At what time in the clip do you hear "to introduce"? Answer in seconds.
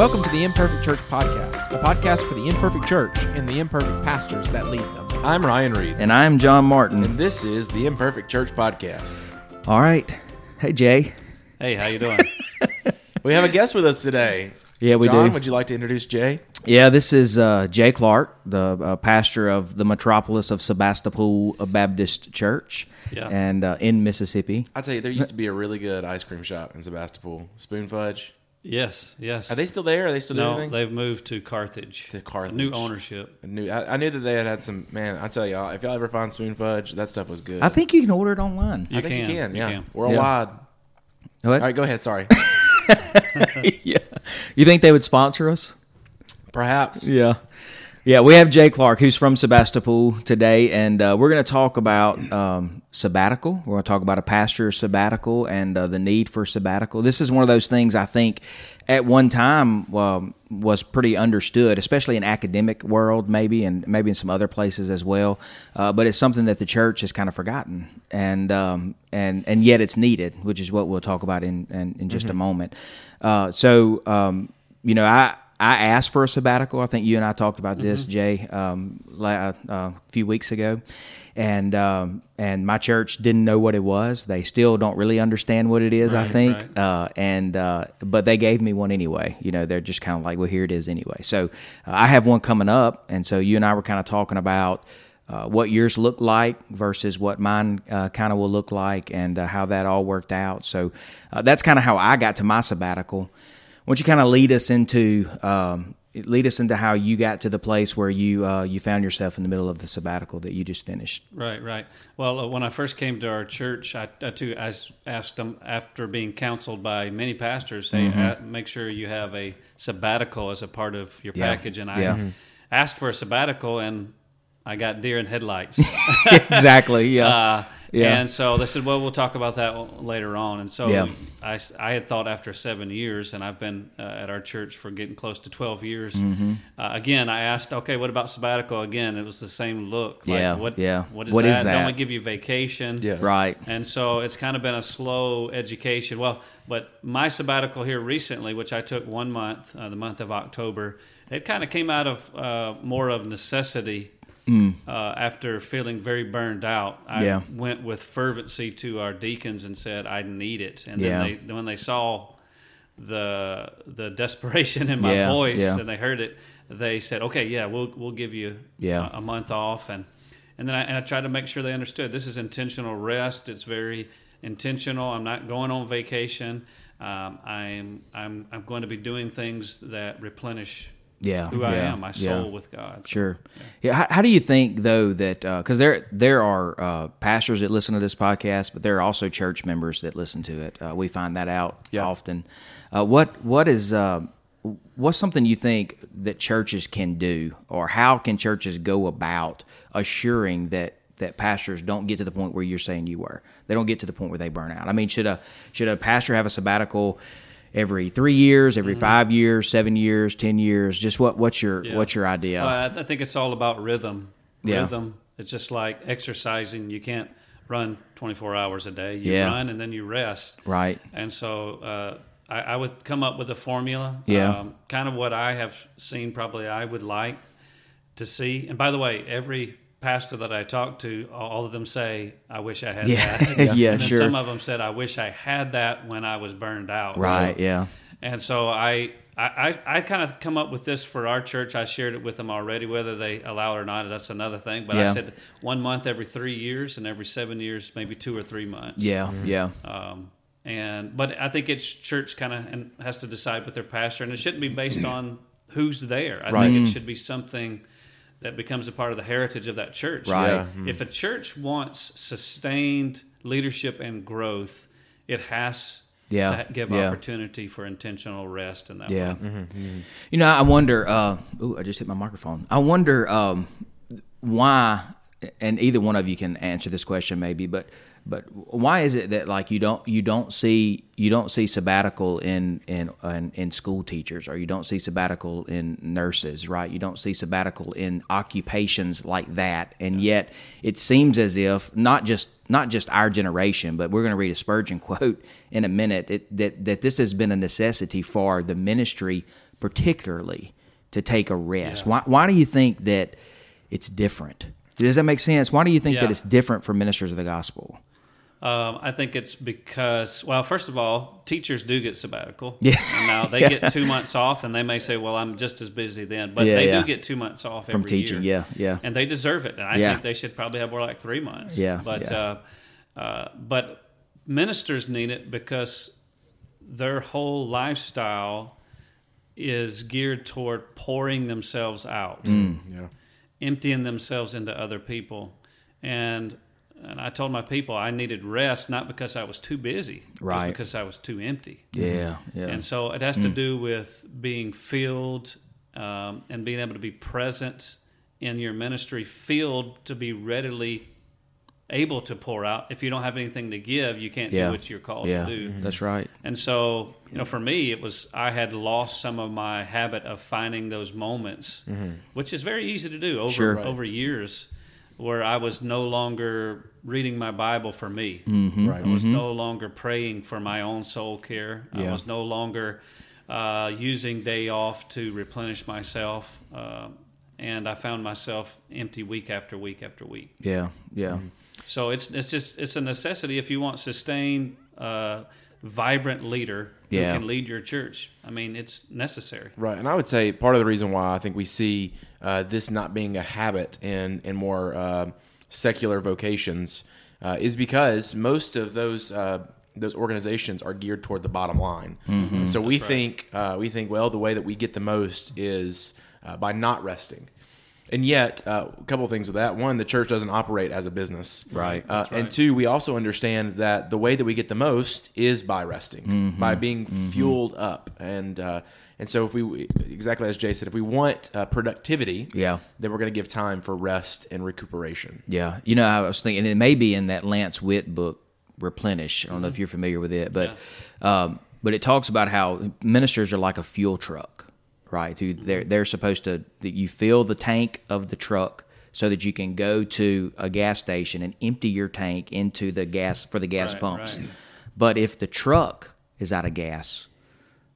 15.66-16.06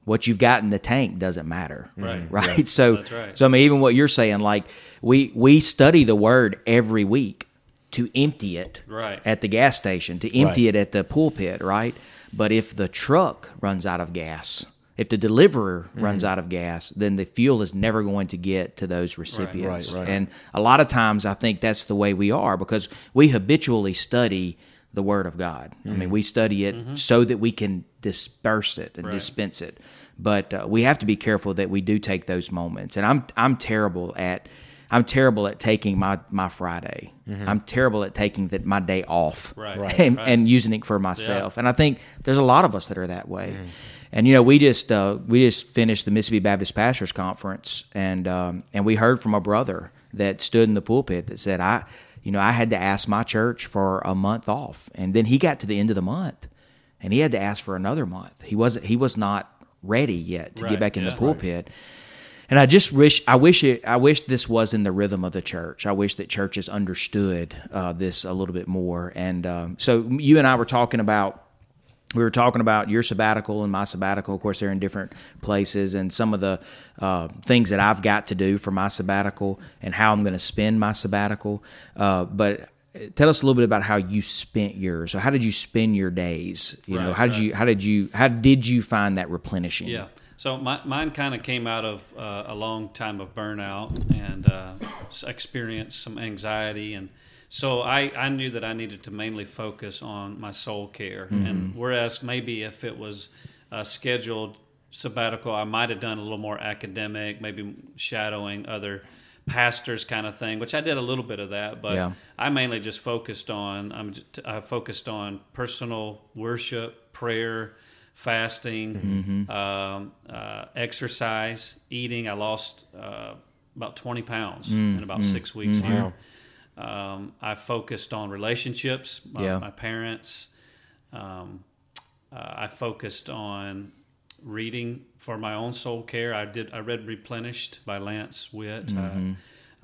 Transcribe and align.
what 0.03 0.27
you've 0.27 0.37
got 0.37 0.61
in 0.63 0.69
the 0.69 0.79
tank 0.79 1.17
doesn't 1.17 1.47
matter. 1.47 1.89
Right. 1.97 2.23
Right. 2.31 2.67
So 2.67 2.97
That's 2.97 3.11
right. 3.11 3.37
so 3.37 3.45
I 3.45 3.47
mean 3.49 3.61
even 3.63 3.79
what 3.79 3.95
you're 3.95 4.07
saying, 4.07 4.39
like 4.39 4.65
we 5.01 5.31
we 5.35 5.59
study 5.61 6.03
the 6.03 6.15
word 6.15 6.59
every 6.67 7.03
week 7.05 7.47
to 7.91 8.09
empty 8.13 8.57
it 8.57 8.83
Right. 8.87 9.21
at 9.25 9.39
the 9.41 9.47
gas 9.47 9.77
station, 9.77 10.19
to 10.19 10.37
empty 10.37 10.65
Right. 10.65 10.75
it 10.75 10.79
at 10.79 10.91
the 10.91 11.03
pulpit, 11.05 11.61
right? 11.61 11.95
But 12.33 12.51
if 12.51 12.75
the 12.75 12.89
truck 12.89 13.49
runs 13.61 13.85
out 13.85 14.01
of 14.01 14.11
gas, 14.11 14.65
if 14.97 15.09
the 15.09 15.17
deliverer 15.17 15.89
runs 15.93 16.23
Mm-hmm. 16.23 16.31
out 16.31 16.39
of 16.39 16.49
gas, 16.49 16.89
then 16.95 17.15
the 17.17 17.25
fuel 17.25 17.61
is 17.61 17.73
never 17.73 18.01
going 18.03 18.27
to 18.27 18.37
get 18.37 18.77
to 18.77 18.87
those 18.87 19.17
recipients. 19.17 19.91
right. 19.91 20.07
And 20.07 20.27
a 20.53 20.61
lot 20.61 20.79
of 20.79 20.87
times 20.87 21.25
I 21.25 21.33
think 21.33 21.59
that's 21.61 21.85
the 21.85 21.95
way 21.95 22.13
we 22.13 22.31
are 22.31 22.55
because 22.57 22.87
we 23.13 23.27
habitually 23.29 23.93
study 23.93 24.57
the 24.93 25.03
word 25.03 25.25
of 25.25 25.37
God. 25.37 25.73
I 25.73 25.89
Mm-hmm. 25.89 25.99
mean, 25.99 26.09
we 26.09 26.21
study 26.21 26.63
it 26.65 26.97
so 26.97 27.25
that 27.25 27.37
we 27.39 27.51
can 27.51 27.83
disperse 28.01 28.77
it 28.77 28.97
and 28.97 29.07
Right. 29.07 29.13
dispense 29.13 29.61
it. 29.61 29.79
But 30.17 30.53
uh, 30.53 30.65
we 30.69 30.83
have 30.83 30.97
to 30.99 31.05
be 31.05 31.17
careful 31.17 31.53
that 31.55 31.69
we 31.69 31.81
do 31.81 31.99
take 31.99 32.25
those 32.27 32.49
moments. 32.51 32.95
And 32.95 33.05
I'm 33.05 33.25
I'm 33.35 33.57
terrible 33.57 34.13
at 34.15 34.47
I'm 34.91 35.03
terrible 35.03 35.47
at 35.47 35.59
taking 35.59 35.97
my 35.97 36.19
my 36.29 36.49
Friday. 36.49 37.11
I'm 37.27 37.61
terrible 37.61 38.03
at 38.03 38.13
taking 38.13 38.49
the, 38.49 38.59
my 38.59 38.79
day 38.79 39.03
off 39.03 39.53
Right. 39.57 39.79
Right. 39.79 39.99
and, 39.99 40.17
Right. 40.17 40.27
and 40.27 40.47
using 40.47 40.73
it 40.73 40.85
for 40.85 40.99
myself. 40.99 41.57
And 41.57 41.67
I 41.67 41.71
think 41.71 41.99
there's 42.23 42.37
a 42.37 42.43
lot 42.43 42.65
of 42.65 42.75
us 42.75 42.87
that 42.89 42.97
are 42.99 43.07
that 43.07 43.27
way. 43.27 43.55
And 44.11 44.27
you 44.27 44.33
know, 44.33 44.43
we 44.43 44.59
just 44.59 44.91
uh, 44.91 45.17
we 45.27 45.39
just 45.39 45.67
finished 45.67 46.05
the 46.05 46.11
Mississippi 46.11 46.39
Baptist 46.39 46.75
Pastors 46.75 47.11
Conference, 47.11 47.85
and 47.93 48.27
um, 48.27 48.61
and 48.73 48.85
we 48.85 48.95
heard 48.95 49.19
from 49.19 49.33
a 49.33 49.41
brother 49.41 49.91
that 50.13 50.39
stood 50.39 50.69
in 50.69 50.75
the 50.75 50.81
pulpit 50.81 51.27
that 51.27 51.39
said, 51.39 51.59
"I, 51.59 51.83
you 52.23 52.31
know, 52.31 52.39
I 52.39 52.51
had 52.51 52.69
to 52.69 52.77
ask 52.77 53.07
my 53.09 53.23
church 53.23 53.65
for 53.65 53.99
a 54.05 54.15
month 54.15 54.47
off, 54.47 54.89
and 54.95 55.13
then 55.13 55.25
he 55.25 55.37
got 55.37 55.59
to 55.61 55.67
the 55.67 55.79
end 55.79 55.89
of 55.89 55.95
the 55.95 56.01
month, 56.01 56.47
and 57.01 57.11
he 57.11 57.19
had 57.19 57.31
to 57.31 57.39
ask 57.39 57.61
for 57.63 57.75
another 57.75 58.05
month. 58.05 58.43
He 58.43 58.55
wasn't 58.55 58.85
he 58.85 58.95
was 58.95 59.17
not 59.17 59.51
ready 59.83 60.15
yet 60.15 60.55
to 60.57 60.69
get 60.69 60.79
back 60.79 60.95
in 60.95 61.03
yeah. 61.03 61.09
the 61.09 61.15
pulpit." 61.17 61.69
And 62.49 62.59
I 62.59 62.65
just 62.65 62.91
wish 62.91 63.21
I 63.27 63.35
wish 63.35 63.63
it 63.63 63.85
I 63.85 63.97
wish 63.97 64.21
this 64.21 64.47
was 64.47 64.73
in 64.73 64.83
the 64.83 64.91
rhythm 64.91 65.23
of 65.23 65.31
the 65.31 65.41
church. 65.41 65.85
I 65.85 65.91
wish 65.91 66.15
that 66.15 66.29
churches 66.29 66.69
understood 66.69 67.55
uh, 67.71 67.93
this 67.93 68.23
a 68.23 68.33
little 68.33 68.53
bit 68.53 68.67
more. 68.67 69.11
And 69.15 69.45
um, 69.45 69.75
so 69.79 70.01
you 70.09 70.37
and 70.37 70.47
I 70.47 70.55
were 70.55 70.65
talking 70.65 70.99
about 70.99 71.41
we 72.13 72.23
were 72.23 72.31
talking 72.31 72.61
about 72.61 72.89
your 72.89 73.03
sabbatical 73.03 73.63
and 73.63 73.71
my 73.71 73.83
sabbatical. 73.83 74.35
Of 74.35 74.41
course, 74.41 74.59
they're 74.59 74.71
in 74.71 74.79
different 74.79 75.13
places, 75.41 75.95
and 75.95 76.13
some 76.13 76.33
of 76.33 76.39
the 76.39 76.61
uh, 76.99 77.27
things 77.43 77.71
that 77.71 77.79
I've 77.79 78.01
got 78.01 78.27
to 78.27 78.35
do 78.35 78.57
for 78.57 78.71
my 78.71 78.87
sabbatical 78.87 79.59
and 79.81 79.93
how 79.93 80.13
I'm 80.13 80.23
going 80.23 80.33
to 80.33 80.39
spend 80.39 80.79
my 80.79 80.93
sabbatical. 80.93 81.63
Uh, 81.95 82.25
but 82.25 82.69
tell 83.15 83.29
us 83.29 83.41
a 83.41 83.45
little 83.45 83.55
bit 83.55 83.65
about 83.65 83.83
how 83.83 83.97
you 83.97 84.21
spent 84.21 84.75
yours. 84.75 85.11
So, 85.11 85.19
how 85.19 85.29
did 85.29 85.43
you 85.43 85.51
spend 85.51 85.95
your 85.95 86.11
days? 86.11 86.77
You 86.85 86.99
know, 86.99 87.07
Right, 87.07 87.15
how 87.15 87.25
did 87.25 87.37
you 87.37 87.53
how 87.53 87.65
did 87.65 87.83
you 87.83 88.09
how 88.13 88.27
did 88.27 88.65
you 88.65 88.81
find 88.81 89.17
that 89.17 89.29
replenishing? 89.29 89.87
Yeah. 89.87 90.07
So 90.37 90.57
my, 90.57 90.81
mine 90.85 91.11
kind 91.11 91.33
of 91.33 91.43
came 91.43 91.65
out 91.65 91.85
of 91.85 92.03
uh, 92.17 92.43
a 92.47 92.55
long 92.55 92.89
time 92.89 93.21
of 93.21 93.33
burnout 93.33 94.13
and 94.13 94.45
uh, 94.51 94.73
experienced 95.25 96.01
some 96.01 96.17
anxiety, 96.17 96.93
and 96.93 97.09
so 97.49 97.81
I, 97.81 98.11
I 98.17 98.29
knew 98.29 98.49
that 98.51 98.65
I 98.65 98.73
needed 98.73 99.03
to 99.03 99.11
mainly 99.11 99.45
focus 99.45 100.01
on 100.01 100.39
my 100.41 100.51
soul 100.51 100.87
care. 100.87 101.27
And 101.31 101.73
whereas 101.73 102.21
maybe 102.21 102.63
if 102.63 102.83
it 102.83 102.97
was 102.97 103.29
a 103.71 103.85
scheduled 103.85 104.57
sabbatical, 104.91 105.53
I 105.55 105.63
might 105.63 105.89
have 105.89 106.01
done 106.01 106.17
a 106.17 106.21
little 106.21 106.37
more 106.37 106.57
academic, 106.57 107.39
maybe 107.39 107.75
shadowing 107.95 108.67
other 108.67 109.03
pastors 109.45 110.03
kind 110.03 110.25
of 110.25 110.37
thing, 110.37 110.59
which 110.59 110.73
I 110.73 110.81
did 110.81 110.97
a 110.97 111.01
little 111.01 111.23
bit 111.23 111.39
of 111.39 111.51
that, 111.51 111.81
but 111.81 111.93
Yeah. 111.93 112.11
I 112.37 112.49
mainly 112.49 112.79
just 112.79 112.99
focused 112.99 113.49
on 113.51 113.91
I'm 113.91 114.11
j- 114.11 114.23
I 114.43 114.59
focused 114.59 115.07
on 115.07 115.39
personal 115.53 116.23
worship, 116.33 117.13
prayer, 117.13 117.75
fasting, 118.15 119.45
um, 119.49 120.11
uh, 120.27 120.65
exercise, 120.75 121.79
eating. 121.91 122.27
I 122.27 122.33
lost 122.33 122.85
uh, 122.97 123.35
about 123.75 123.95
20 123.97 124.23
pounds 124.23 124.71
in 124.73 125.03
about 125.03 125.23
six 125.23 125.53
weeks 125.53 125.77
here. 125.77 126.11
Um, 126.77 127.33
I 127.41 127.55
focused 127.55 128.13
on 128.13 128.29
relationships, 128.29 129.21
my, 129.31 129.43
Yeah. 129.43 129.59
my 129.59 129.69
parents. 129.69 130.47
Um, 131.13 131.63
uh, 132.33 132.53
I 132.63 132.67
focused 132.67 133.29
on 133.29 133.91
reading 134.43 135.05
for 135.17 135.37
my 135.37 135.53
own 135.53 135.71
soul 135.73 136.01
care. 136.03 136.33
I 136.33 136.45
did. 136.45 136.73
I 136.73 136.79
read 136.79 137.07
"Replenished" 137.07 137.85
by 137.85 137.97
Lance 137.97 138.51
Witt. 138.51 138.87
Mm-hmm. 138.87 139.33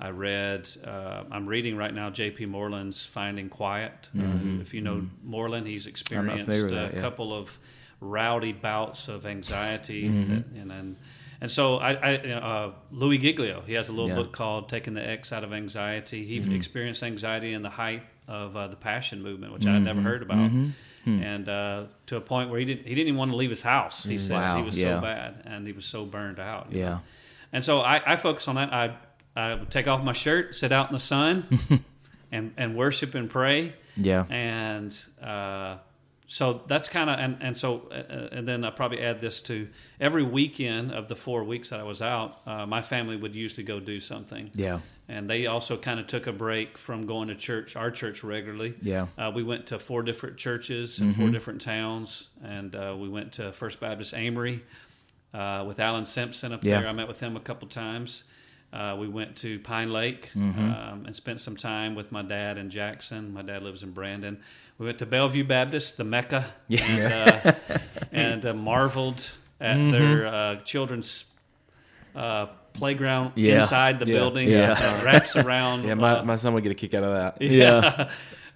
I, 0.00 0.06
I 0.08 0.10
read. 0.10 0.68
Uh, 0.84 1.24
I'm 1.30 1.46
reading 1.46 1.76
right 1.78 1.94
now 1.94 2.10
J.P. 2.10 2.44
Moreland's 2.46 3.06
"Finding 3.06 3.48
Quiet." 3.48 4.10
Mm-hmm. 4.14 4.58
Uh, 4.58 4.60
if 4.60 4.74
you 4.74 4.82
know 4.82 5.06
Moreland, 5.24 5.66
he's 5.66 5.86
experienced 5.86 6.46
a 6.48 6.74
that, 6.74 6.94
yeah. 6.94 7.00
couple 7.00 7.32
of 7.32 7.58
rowdy 8.02 8.52
bouts 8.52 9.08
of 9.08 9.24
anxiety, 9.26 10.04
Mm-hmm. 10.08 10.34
that, 10.34 10.44
and 10.60 10.70
then 10.70 10.96
and 11.40 11.50
so 11.50 11.76
I, 11.78 11.92
I 11.94 12.10
you 12.22 12.28
know, 12.28 12.38
uh, 12.38 12.72
Louis 12.92 13.18
Giglio, 13.18 13.62
he 13.66 13.72
has 13.74 13.88
a 13.88 13.92
little 13.92 14.08
Yeah. 14.08 14.14
Mm-hmm. 14.14 14.22
book 14.24 14.32
called 14.32 14.68
"Taking 14.68 14.94
the 14.94 15.06
X 15.08 15.32
Out 15.32 15.44
of 15.44 15.52
Anxiety." 15.52 16.24
He 16.26 16.54
experienced 16.54 17.02
anxiety 17.02 17.52
in 17.52 17.62
the 17.62 17.70
height 17.70 18.02
of 18.28 18.56
uh, 18.56 18.68
the 18.68 18.76
Passion 18.76 19.22
movement, 19.22 19.52
which 19.52 19.66
I 19.66 19.72
had 19.72 19.82
never 19.82 20.00
Mm-hmm. 20.00 20.06
heard 20.08 20.22
about, 20.22 20.50
and 21.06 21.48
uh, 21.48 21.84
to 22.06 22.16
a 22.16 22.20
point 22.20 22.50
where 22.50 22.58
he 22.60 22.64
didn't 22.66 22.86
he 22.86 22.94
didn't 22.94 23.08
even 23.08 23.18
want 23.18 23.30
to 23.32 23.36
leave 23.36 23.50
his 23.50 23.62
house. 23.62 24.04
He 24.04 24.18
said 24.18 24.36
Mm. 24.36 24.40
Wow, 24.40 24.56
he 24.58 24.62
was 24.62 24.80
yeah. 24.80 24.96
so 24.96 25.00
bad 25.00 25.42
and 25.46 25.66
he 25.66 25.72
was 25.72 25.84
so 25.84 26.04
burned 26.04 26.38
out. 26.38 26.68
Yeah. 26.70 26.84
know. 26.90 27.00
and 27.52 27.64
so 27.64 27.80
I, 27.80 28.12
I 28.12 28.16
focus 28.16 28.46
on 28.48 28.54
that. 28.56 28.72
I 28.72 28.94
I 29.34 29.54
would 29.54 29.70
take 29.70 29.88
off 29.88 30.04
my 30.04 30.12
shirt, 30.12 30.54
sit 30.54 30.70
out 30.72 30.90
in 30.90 30.92
the 30.92 31.00
sun, 31.00 31.44
and 32.32 32.52
and 32.56 32.76
worship 32.76 33.14
and 33.16 33.28
pray 33.28 33.72
Yeah. 33.96 34.24
and 34.30 34.96
uh, 35.20 35.78
so 36.32 36.62
that's 36.66 36.88
kind 36.88 37.10
of 37.10 37.18
and, 37.18 37.36
and 37.42 37.54
so 37.54 37.88
uh, 37.90 38.34
and 38.36 38.48
then 38.48 38.64
I 38.64 38.70
probably 38.70 39.00
add 39.02 39.20
this 39.20 39.38
to 39.42 39.68
every 40.00 40.22
weekend 40.22 40.90
of 40.90 41.06
the 41.08 41.14
four 41.14 41.44
weeks 41.44 41.68
that 41.68 41.78
I 41.80 41.82
was 41.82 42.00
out, 42.00 42.40
uh, 42.46 42.64
my 42.64 42.80
family 42.80 43.16
would 43.16 43.34
usually 43.34 43.64
go 43.64 43.80
do 43.80 44.00
something. 44.00 44.50
Yeah. 44.54 44.78
And 45.08 45.28
they 45.28 45.44
also 45.46 45.76
kind 45.76 46.00
of 46.00 46.06
took 46.06 46.26
a 46.26 46.32
break 46.32 46.78
from 46.78 47.04
going 47.06 47.28
to 47.28 47.34
church, 47.34 47.76
our 47.76 47.90
church 47.90 48.24
regularly. 48.24 48.72
Yeah. 48.80 49.08
Uh, 49.18 49.30
we 49.34 49.42
went 49.42 49.66
to 49.66 49.78
four 49.78 50.02
different 50.02 50.38
churches 50.38 51.00
in 51.00 51.12
four 51.12 51.28
different 51.28 51.60
towns, 51.60 52.30
and 52.42 52.74
uh, 52.74 52.96
we 52.98 53.10
went 53.10 53.32
to 53.32 53.52
First 53.52 53.78
Baptist 53.78 54.14
Amory 54.14 54.62
uh, 55.34 55.64
with 55.68 55.80
Alan 55.80 56.06
Simpson 56.06 56.54
up 56.54 56.64
Yeah. 56.64 56.80
there. 56.80 56.88
I 56.88 56.92
met 56.92 57.08
with 57.08 57.20
him 57.20 57.36
a 57.36 57.40
couple 57.40 57.68
times. 57.68 58.24
Uh, 58.72 58.96
we 58.98 59.06
went 59.06 59.36
to 59.36 59.58
Pine 59.60 59.92
Lake 59.92 60.30
Mm-hmm. 60.34 60.60
um, 60.72 61.04
and 61.06 61.14
spent 61.14 61.40
some 61.40 61.56
time 61.56 61.94
with 61.94 62.10
my 62.10 62.22
dad 62.22 62.56
in 62.56 62.70
Jackson. 62.70 63.32
My 63.34 63.42
dad 63.42 63.62
lives 63.62 63.82
in 63.82 63.90
Brandon. 63.92 64.40
We 64.78 64.86
went 64.86 64.98
to 65.00 65.06
Bellevue 65.06 65.44
Baptist, 65.44 65.96
the 65.98 66.04
Mecca, 66.04 66.46
Yeah. 66.68 66.80
and, 66.84 67.46
uh, 67.46 67.78
and 68.12 68.46
uh, 68.46 68.54
marveled 68.54 69.30
at 69.60 69.76
Mm-hmm. 69.76 69.90
their 69.90 70.26
uh, 70.26 70.56
children's 70.60 71.26
uh, 72.16 72.46
playground 72.72 73.32
Yeah. 73.36 73.60
inside 73.60 73.98
the 74.00 74.06
Yeah. 74.06 74.14
building. 74.14 74.48
Yeah. 74.48 74.72
Uh, 74.78 75.04
wraps 75.04 75.36
around. 75.36 75.84
Yeah, 75.86 75.94
my, 75.94 76.22
my 76.22 76.36
son 76.36 76.54
would 76.54 76.62
get 76.62 76.72
a 76.72 76.74
kick 76.74 76.94
out 76.94 77.04
of 77.04 77.12
that. 77.12 77.42
Yeah. 77.50 78.08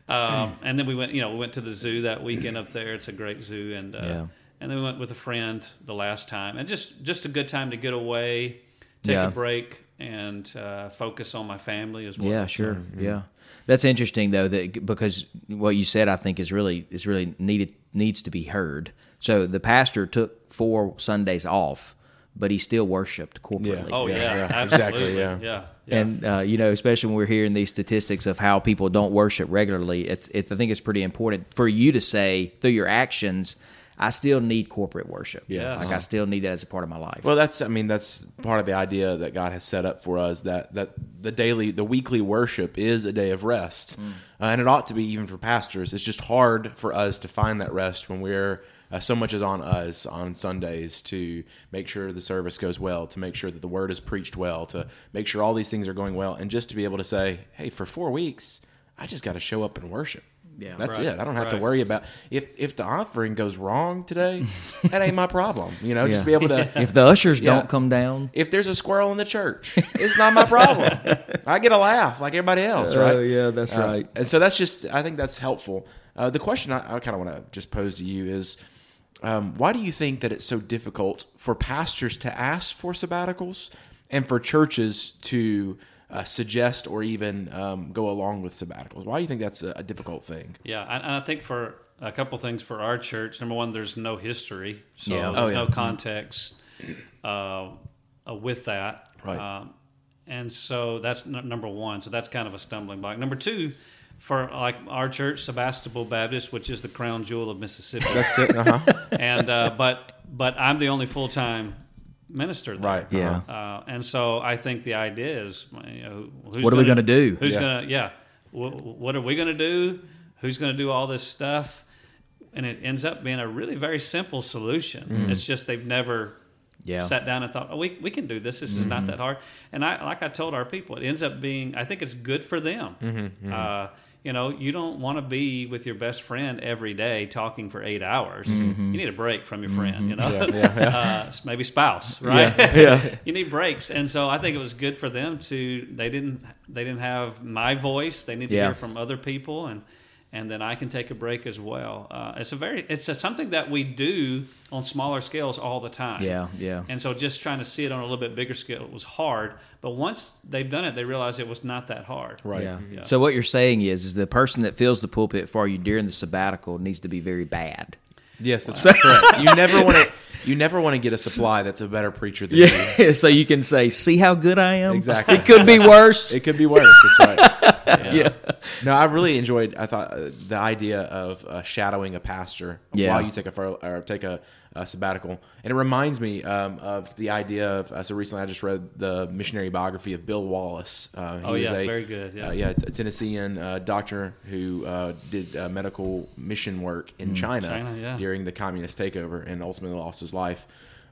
um, 0.09 0.57
and 0.63 0.79
then 0.79 0.87
we 0.87 0.95
went, 0.95 1.13
you 1.13 1.21
know, 1.21 1.31
we 1.33 1.37
went 1.39 1.53
to 1.55 1.61
the 1.61 1.71
zoo 1.73 2.03
that 2.03 2.23
weekend 2.23 2.57
up 2.57 2.71
there. 2.73 2.95
It's 2.95 3.09
a 3.09 3.13
great 3.13 3.41
zoo, 3.43 3.75
and 3.77 3.95
uh, 3.97 4.27
and 4.61 4.71
then 4.71 4.79
we 4.79 4.85
went 4.85 4.99
with 4.99 5.11
a 5.11 5.15
friend 5.17 5.67
the 5.85 5.95
last 5.95 6.29
time, 6.29 6.57
and 6.59 6.67
just 6.69 7.03
just 7.03 7.25
a 7.25 7.29
good 7.29 7.49
time 7.49 7.71
to 7.73 7.77
get 7.77 7.93
away, 7.93 8.61
take 9.07 9.15
Yeah. 9.15 9.29
a 9.29 9.31
break, 9.31 9.85
and 9.99 10.51
uh, 10.57 10.89
focus 10.91 11.35
on 11.35 11.47
my 11.47 11.59
family 11.59 12.07
as 12.07 12.19
well. 12.19 12.29
Yeah, 12.31 12.47
sure. 12.47 12.77
Yeah, 12.99 13.23
that's 13.67 13.85
interesting 13.85 14.31
though 14.31 14.49
that 14.49 14.85
because 14.85 15.25
what 15.49 15.71
you 15.77 15.85
said 15.85 16.09
I 16.09 16.17
think 16.17 16.39
is 16.41 16.53
really 16.53 16.87
is 16.91 17.07
really 17.07 17.35
needed 17.39 17.75
needs 17.95 18.23
to 18.23 18.31
be 18.31 18.43
heard. 18.45 18.93
So 19.19 19.47
the 19.47 19.61
pastor 19.61 20.07
took 20.07 20.53
four 20.53 20.95
Sundays 20.99 21.47
off, 21.47 21.95
but 22.37 22.51
he 22.51 22.59
still 22.59 22.87
worshipped 22.87 23.41
corporately. 23.43 23.89
Oh 23.93 24.07
yeah, 24.07 24.17
Yeah, 24.17 24.35
yeah, 24.37 24.43
absolutely. 24.53 24.65
exactly, 24.65 25.19
yeah. 25.19 25.39
yeah, 25.41 25.65
yeah. 25.87 25.99
And 25.99 26.25
uh, 26.27 26.39
you 26.41 26.59
know, 26.59 26.71
especially 26.71 27.09
when 27.09 27.17
we're 27.17 27.27
hearing 27.27 27.55
these 27.55 27.71
statistics 27.71 28.27
of 28.27 28.39
how 28.39 28.59
people 28.61 28.91
don't 28.91 29.13
worship 29.13 29.49
regularly, 29.51 30.07
it's, 30.09 30.29
it, 30.29 30.53
I 30.53 30.57
think 30.57 30.71
it's 30.71 30.81
pretty 30.81 31.03
important 31.03 31.55
for 31.55 31.67
you 31.67 31.93
to 31.93 32.01
say 32.03 32.53
through 32.61 32.73
your 32.73 32.87
actions, 32.89 33.57
I 33.99 34.11
still 34.11 34.41
need 34.41 34.69
corporate 34.69 35.09
worship. 35.09 35.45
Yeah. 35.49 35.77
like 35.77 35.91
I 35.91 36.01
still 36.01 36.27
need 36.27 36.41
that 36.41 36.53
as 36.53 36.63
a 36.63 36.67
part 36.67 36.85
of 36.85 36.91
my 36.91 36.99
life. 36.99 37.23
Well, 37.25 37.37
that's 37.37 37.63
I 37.63 37.69
mean 37.69 37.87
that's 37.87 38.23
part 38.43 38.61
of 38.61 38.67
the 38.67 38.75
idea 38.75 39.17
that 39.17 39.35
God 39.35 39.53
has 39.53 39.65
set 39.65 39.87
up 39.87 40.05
for 40.05 40.19
us 40.19 40.43
that 40.43 40.75
that 40.75 40.93
the 41.21 41.33
daily 41.33 41.71
the 41.71 41.85
weekly 41.85 42.21
worship 42.21 42.79
is 42.79 43.05
a 43.05 43.13
day 43.13 43.31
of 43.31 43.45
rest, 43.45 43.99
uh, 43.99 44.45
and 44.45 44.61
it 44.61 44.69
ought 44.69 44.87
to 44.89 44.95
be 44.95 45.05
even 45.05 45.27
for 45.27 45.39
pastors. 45.39 45.95
It's 45.95 46.05
just 46.05 46.21
hard 46.23 46.73
for 46.77 46.95
us 46.95 47.19
to 47.21 47.29
find 47.29 47.61
that 47.61 47.73
rest 47.73 48.09
when 48.11 48.21
we're 48.21 48.63
uh, 48.91 49.01
so 49.01 49.17
much 49.17 49.33
is 49.33 49.43
on 49.43 49.63
us 49.63 50.07
on 50.07 50.35
Sundays 50.35 51.03
to 51.03 51.43
make 51.73 51.89
sure 51.89 52.13
the 52.13 52.21
service 52.21 52.59
goes 52.59 52.79
well, 52.79 53.07
to 53.09 53.19
make 53.19 53.35
sure 53.35 53.51
that 53.51 53.61
the 53.61 53.69
word 53.69 53.91
is 53.91 53.99
preached 54.01 54.37
well, 54.37 54.67
to 54.67 54.87
make 55.13 55.27
sure 55.27 55.43
all 55.43 55.55
these 55.55 55.69
things 55.71 55.89
are 55.89 55.95
going 55.95 56.15
well, 56.15 56.35
and 56.35 56.51
just 56.51 56.69
to 56.69 56.77
be 56.77 56.85
able 56.85 56.99
to 56.99 57.05
say, 57.05 57.41
hey, 57.53 57.71
for 57.71 57.85
four 57.87 58.11
weeks, 58.11 58.61
I 58.99 59.07
just 59.07 59.25
got 59.25 59.33
to 59.33 59.41
show 59.41 59.65
up 59.65 59.79
and 59.79 59.91
worship. 59.91 60.23
Yeah. 60.59 60.75
that's 60.79 60.99
Right, 60.99 61.07
it. 61.09 61.19
I 61.21 61.25
don't 61.25 61.37
have 61.37 61.51
to 61.51 61.59
worry 61.59 61.81
about 61.83 62.05
if 62.31 62.47
if 62.57 62.77
the 62.77 62.85
offering 62.85 63.35
goes 63.35 63.57
wrong 63.57 64.05
today. 64.05 64.45
that 64.85 65.03
ain't 65.03 65.15
my 65.15 65.27
problem. 65.27 65.75
You 65.83 65.95
know, 65.95 66.09
just 66.09 66.25
be 66.25 66.33
able 66.33 66.49
to 66.49 66.71
if 66.81 66.93
the 66.95 67.03
ushers 67.05 67.41
Yeah. 67.41 67.55
don't 67.55 67.69
come 67.69 67.89
down, 67.89 68.31
if 68.33 68.51
there's 68.51 68.67
a 68.67 68.75
squirrel 68.75 69.13
in 69.13 69.19
the 69.19 69.25
church, 69.25 69.75
it's 69.77 70.17
not 70.19 70.33
my 70.33 70.45
problem. 70.47 70.91
I 71.47 71.59
get 71.59 71.73
a 71.73 71.79
laugh 71.79 72.21
like 72.21 72.35
everybody 72.35 72.63
else, 72.63 72.97
right? 72.97 73.15
Oh, 73.17 73.21
yeah, 73.21 73.51
that's 73.51 73.75
Uh, 73.77 73.81
right. 73.81 74.09
And 74.17 74.27
so 74.27 74.39
that's 74.39 74.57
just, 74.57 74.85
I 74.87 75.03
think 75.03 75.17
that's 75.17 75.39
helpful. 75.39 75.87
Uh, 76.17 76.31
the 76.31 76.39
question 76.39 76.73
I, 76.73 76.97
I 76.97 77.01
kind 77.01 77.15
of 77.15 77.25
want 77.25 77.37
to 77.37 77.43
just 77.53 77.71
pose 77.71 77.97
to 77.97 78.05
you 78.05 78.25
is, 78.27 78.57
um, 79.23 79.55
why 79.57 79.73
do 79.73 79.79
you 79.81 79.93
think 79.93 80.21
that 80.21 80.33
it's 80.33 80.45
so 80.45 80.59
difficult 80.59 81.27
for 81.37 81.55
pastors 81.55 82.17
to 82.19 82.39
ask 82.39 82.75
for 82.75 82.93
sabbaticals 82.95 83.71
and 84.11 84.27
for 84.27 84.39
churches 84.41 85.11
to 85.23 85.77
uh, 86.11 86.25
suggest 86.25 86.87
or 86.87 87.03
even 87.03 87.53
um, 87.53 87.93
go 87.93 88.09
along 88.11 88.43
with 88.43 88.53
sabbaticals? 88.53 89.05
Why 89.05 89.19
do 89.19 89.23
you 89.23 89.29
think 89.29 89.41
that's 89.41 89.63
a, 89.63 89.73
a 89.77 89.83
difficult 89.83 90.25
thing? 90.25 90.57
Yeah, 90.65 90.83
and 90.83 91.03
and 91.03 91.13
I 91.13 91.21
think 91.21 91.43
for 91.43 91.75
a 92.01 92.13
couple 92.13 92.37
things 92.39 92.63
for 92.63 92.81
our 92.81 92.99
church, 92.99 93.41
number 93.41 93.55
one, 93.55 93.73
there's 93.73 93.97
no 93.97 94.17
history, 94.17 94.83
so 94.97 95.15
Yeah. 95.15 95.23
there's 95.33 95.39
Oh, 95.39 95.47
yeah. 95.49 95.55
no 95.55 95.67
context 95.67 96.55
uh, 97.25 97.71
uh, 98.29 98.35
with 98.35 98.67
that. 98.67 99.09
Right. 99.25 99.39
Um, 99.39 99.71
and 100.27 100.51
so 100.51 100.99
that's 100.99 101.27
n- 101.27 101.49
number 101.49 101.69
one. 101.69 102.01
So 102.01 102.11
that's 102.11 102.29
kind 102.29 102.47
of 102.49 102.55
a 102.55 102.59
stumbling 102.59 103.01
block. 103.01 103.17
Number 103.19 103.37
two, 103.37 103.73
for 104.19 104.49
like 104.53 104.77
our 104.89 105.09
church, 105.09 105.43
Sebastopol 105.45 106.05
Baptist, 106.05 106.53
which 106.53 106.69
is 106.69 106.83
the 106.83 106.89
crown 106.89 107.25
jewel 107.25 107.49
of 107.51 107.59
Mississippi, 107.59 108.07
That's 108.13 108.39
it. 108.39 108.57
Uh-huh. 108.57 108.93
and 109.19 109.49
uh, 109.49 109.75
but 109.77 110.21
but 110.31 110.55
I'm 110.59 110.79
the 110.79 110.89
only 110.89 111.07
full 111.07 111.29
time 111.29 111.75
minister 112.29 112.77
there. 112.77 112.83
Right. 113.03 113.07
Yeah. 113.11 113.41
Uh, 113.49 113.85
and 113.87 114.05
so 114.05 114.41
I 114.41 114.57
think 114.57 114.83
the 114.83 114.95
idea 114.95 115.45
is, 115.45 115.67
you 115.87 116.03
know, 116.03 116.29
who's 116.45 116.63
What 116.63 116.73
are 116.73 116.77
we 116.77 116.85
gonna 116.85 117.03
do? 117.03 117.37
Who's 117.39 117.55
Yeah. 117.55 117.61
gonna, 117.61 117.87
yeah, 117.89 118.11
wh- 118.51 118.85
what 119.01 119.15
are 119.17 119.21
we 119.21 119.37
gonna 119.37 119.55
do? 119.55 120.01
Who's 120.41 120.59
gonna 120.59 120.73
do 120.73 120.91
all 120.91 121.07
this 121.07 121.23
stuff? 121.23 121.85
And 122.53 122.65
it 122.67 122.81
ends 122.83 123.05
up 123.05 123.23
being 123.23 123.39
a 123.39 123.47
really 123.47 123.75
very 123.77 123.99
simple 124.01 124.43
solution. 124.43 125.27
It's 125.31 125.45
just 125.47 125.67
they've 125.67 125.87
never 125.87 126.33
Yeah. 126.85 127.05
sat 127.05 127.27
down 127.27 127.43
and 127.43 127.53
thought, 127.53 127.69
oh, 127.71 127.77
we, 127.77 127.99
we 128.01 128.11
can 128.11 128.27
do 128.27 128.41
this. 128.41 128.61
This 128.61 128.77
is 128.77 128.87
not 128.87 129.07
that 129.07 129.19
hard. 129.19 129.39
And 129.73 129.85
I, 129.85 130.03
like 130.05 130.23
I 130.23 130.29
told 130.29 130.55
our 130.55 130.65
people, 130.65 130.97
it 130.97 131.05
ends 131.07 131.23
up 131.23 131.41
being, 131.41 131.75
I 131.75 131.85
think 131.85 132.01
it's 132.03 132.15
good 132.15 132.45
for 132.45 132.59
them. 132.61 133.33
Uh, 133.51 133.89
you 134.27 134.33
know, 134.33 134.49
you 134.51 134.73
don't 134.73 134.99
want 134.99 135.19
to 135.19 135.23
be 135.23 135.67
with 135.67 135.87
your 135.87 135.95
best 135.95 136.23
friend 136.23 136.59
every 136.61 136.95
day 136.95 137.27
talking 137.27 137.71
for 137.71 137.81
eight 137.81 138.03
hours. 138.03 138.49
You 138.49 138.75
need 138.75 139.09
a 139.09 139.13
break 139.13 139.47
from 139.47 139.63
your 139.63 139.71
friend, 139.71 140.11
you 140.11 140.17
know, 140.17 140.29
Yeah, 140.29 140.47
yeah, 140.53 140.79
yeah. 140.81 140.99
uh, 141.29 141.33
maybe 141.45 141.63
spouse, 141.63 142.21
right? 142.21 142.53
yeah. 142.59 143.15
you 143.25 143.33
need 143.33 143.51
breaks, 143.51 143.89
and 143.89 144.11
so 144.11 144.29
I 144.29 144.39
think 144.39 144.57
it 144.57 144.59
was 144.59 144.75
good 144.75 144.99
for 144.99 145.09
them 145.09 145.39
to. 145.51 145.87
They 145.93 146.11
didn't. 146.11 146.45
They 146.69 146.83
didn't 146.83 147.01
have 147.01 147.45
my 147.45 147.77
voice. 147.77 148.25
They 148.25 148.35
need 148.35 148.49
to 148.49 148.55
hear 148.67 148.75
from 148.75 148.97
other 148.97 149.17
people, 149.17 149.69
and 149.69 149.83
and 150.33 150.51
then 150.51 150.61
I 150.61 150.75
can 150.75 150.89
take 150.89 151.11
a 151.11 151.15
break 151.15 151.47
as 151.47 151.59
well. 151.59 152.09
Uh, 152.11 152.35
it's 152.37 152.53
a 152.53 152.57
very. 152.57 152.85
It's 152.89 153.09
a, 153.09 153.15
something 153.15 153.51
that 153.51 153.71
we 153.71 153.85
do 153.85 154.45
on 154.73 154.85
smaller 154.85 155.21
scales 155.21 155.59
all 155.59 155.81
the 155.81 155.89
time. 155.89 156.23
Yeah, 156.23 156.49
yeah. 156.59 156.83
And 156.89 157.01
so 157.01 157.15
just 157.15 157.41
trying 157.41 157.59
to 157.59 157.65
see 157.65 157.85
it 157.85 157.93
on 157.93 158.01
a 158.01 158.03
little 158.03 158.17
bit 158.17 158.35
bigger 158.35 158.55
scale 158.55 158.87
was 158.87 159.03
hard. 159.03 159.55
But 159.81 159.91
once 159.91 160.37
they've 160.49 160.69
done 160.69 160.85
it, 160.85 160.95
they 160.95 161.05
realize 161.05 161.39
it 161.39 161.49
was 161.49 161.63
not 161.63 161.87
that 161.89 162.05
hard. 162.05 162.41
Right. 162.45 162.63
Yeah. 162.63 162.79
Yeah. 162.91 163.05
So 163.05 163.19
what 163.19 163.35
you're 163.35 163.43
saying 163.43 163.83
is, 163.83 164.05
is 164.05 164.15
the 164.15 164.27
person 164.27 164.63
that 164.63 164.77
fills 164.77 165.01
the 165.01 165.09
pulpit 165.09 165.49
for 165.49 165.69
you 165.69 165.79
during 165.79 166.07
the 166.07 166.13
sabbatical 166.13 166.79
needs 166.79 167.01
to 167.01 167.09
be 167.09 167.21
very 167.21 167.45
bad. 167.45 167.97
Yes, 168.41 168.67
that's 168.67 168.83
correct. 168.83 169.39
You 169.39 169.55
never 169.55 169.83
want 169.83 169.97
to. 169.97 170.13
You 170.45 170.55
never 170.55 170.81
want 170.81 170.95
to 170.95 170.99
get 170.99 171.13
a 171.13 171.19
supply 171.19 171.63
that's 171.65 171.81
a 171.81 171.89
better 171.89 172.11
preacher 172.13 172.47
than 172.47 172.59
you. 172.59 172.67
So 173.15 173.27
you 173.27 173.45
can 173.47 173.63
say, 173.63 173.91
"See 173.91 174.17
how 174.17 174.35
good 174.35 174.59
I 174.59 174.75
am." 174.77 174.95
Exactly. 174.95 175.37
It 175.37 175.45
could 175.45 175.67
be 175.67 175.79
worse. 175.79 176.33
It 176.33 176.41
could 176.41 176.59
be 176.59 176.67
worse. 176.67 176.87
That's 177.19 177.39
right. 177.39 177.46
Yeah. 178.17 178.29
No, 178.85 178.93
I 178.93 179.05
really 179.05 179.39
enjoyed. 179.39 179.75
I 179.77 179.87
thought 179.87 180.13
uh, 180.13 180.31
the 180.49 180.57
idea 180.57 181.03
of 181.03 181.45
uh, 181.45 181.63
shadowing 181.63 182.15
a 182.15 182.21
pastor 182.21 182.81
Yeah. 182.93 183.11
while 183.13 183.23
you 183.23 183.31
take 183.31 183.47
a 183.47 183.53
furl- 183.53 183.79
or 183.83 184.03
take 184.03 184.25
a, 184.25 184.41
a 184.75 184.85
sabbatical, 184.87 185.41
and 185.65 185.71
it 185.71 185.75
reminds 185.75 186.21
me 186.21 186.43
um, 186.43 186.79
of 186.81 187.15
the 187.17 187.31
idea 187.31 187.69
of. 187.81 187.91
Uh, 187.93 188.03
so 188.03 188.15
recently, 188.15 188.43
I 188.43 188.47
just 188.47 188.63
read 188.63 188.99
the 188.99 189.27
missionary 189.29 189.71
biography 189.71 190.13
of 190.15 190.27
Bill 190.27 190.45
Wallace. 190.45 191.09
Uh, 191.15 191.39
he 191.39 191.45
Oh, 191.45 191.53
was 191.53 191.63
yeah, 191.63 191.73
a, 191.75 191.87
very 191.87 192.05
good, 192.05 192.35
yeah. 192.35 192.49
uh, 192.49 192.53
yeah, 192.53 192.69
a 192.71 192.75
Tennessean 192.91 193.57
uh, 193.59 193.79
doctor 193.79 194.35
who 194.45 194.85
uh, 194.85 195.13
did 195.31 195.57
uh, 195.57 195.69
medical 195.69 196.29
mission 196.37 196.83
work 196.83 197.13
in 197.19 197.35
China, 197.35 197.69
Mm, 197.69 197.71
China, 197.71 197.97
yeah. 197.99 198.17
during 198.19 198.45
the 198.45 198.53
communist 198.53 198.99
takeover, 198.99 199.47
and 199.47 199.63
ultimately 199.63 199.97
lost 199.97 200.21
his 200.21 200.35
life. 200.35 200.67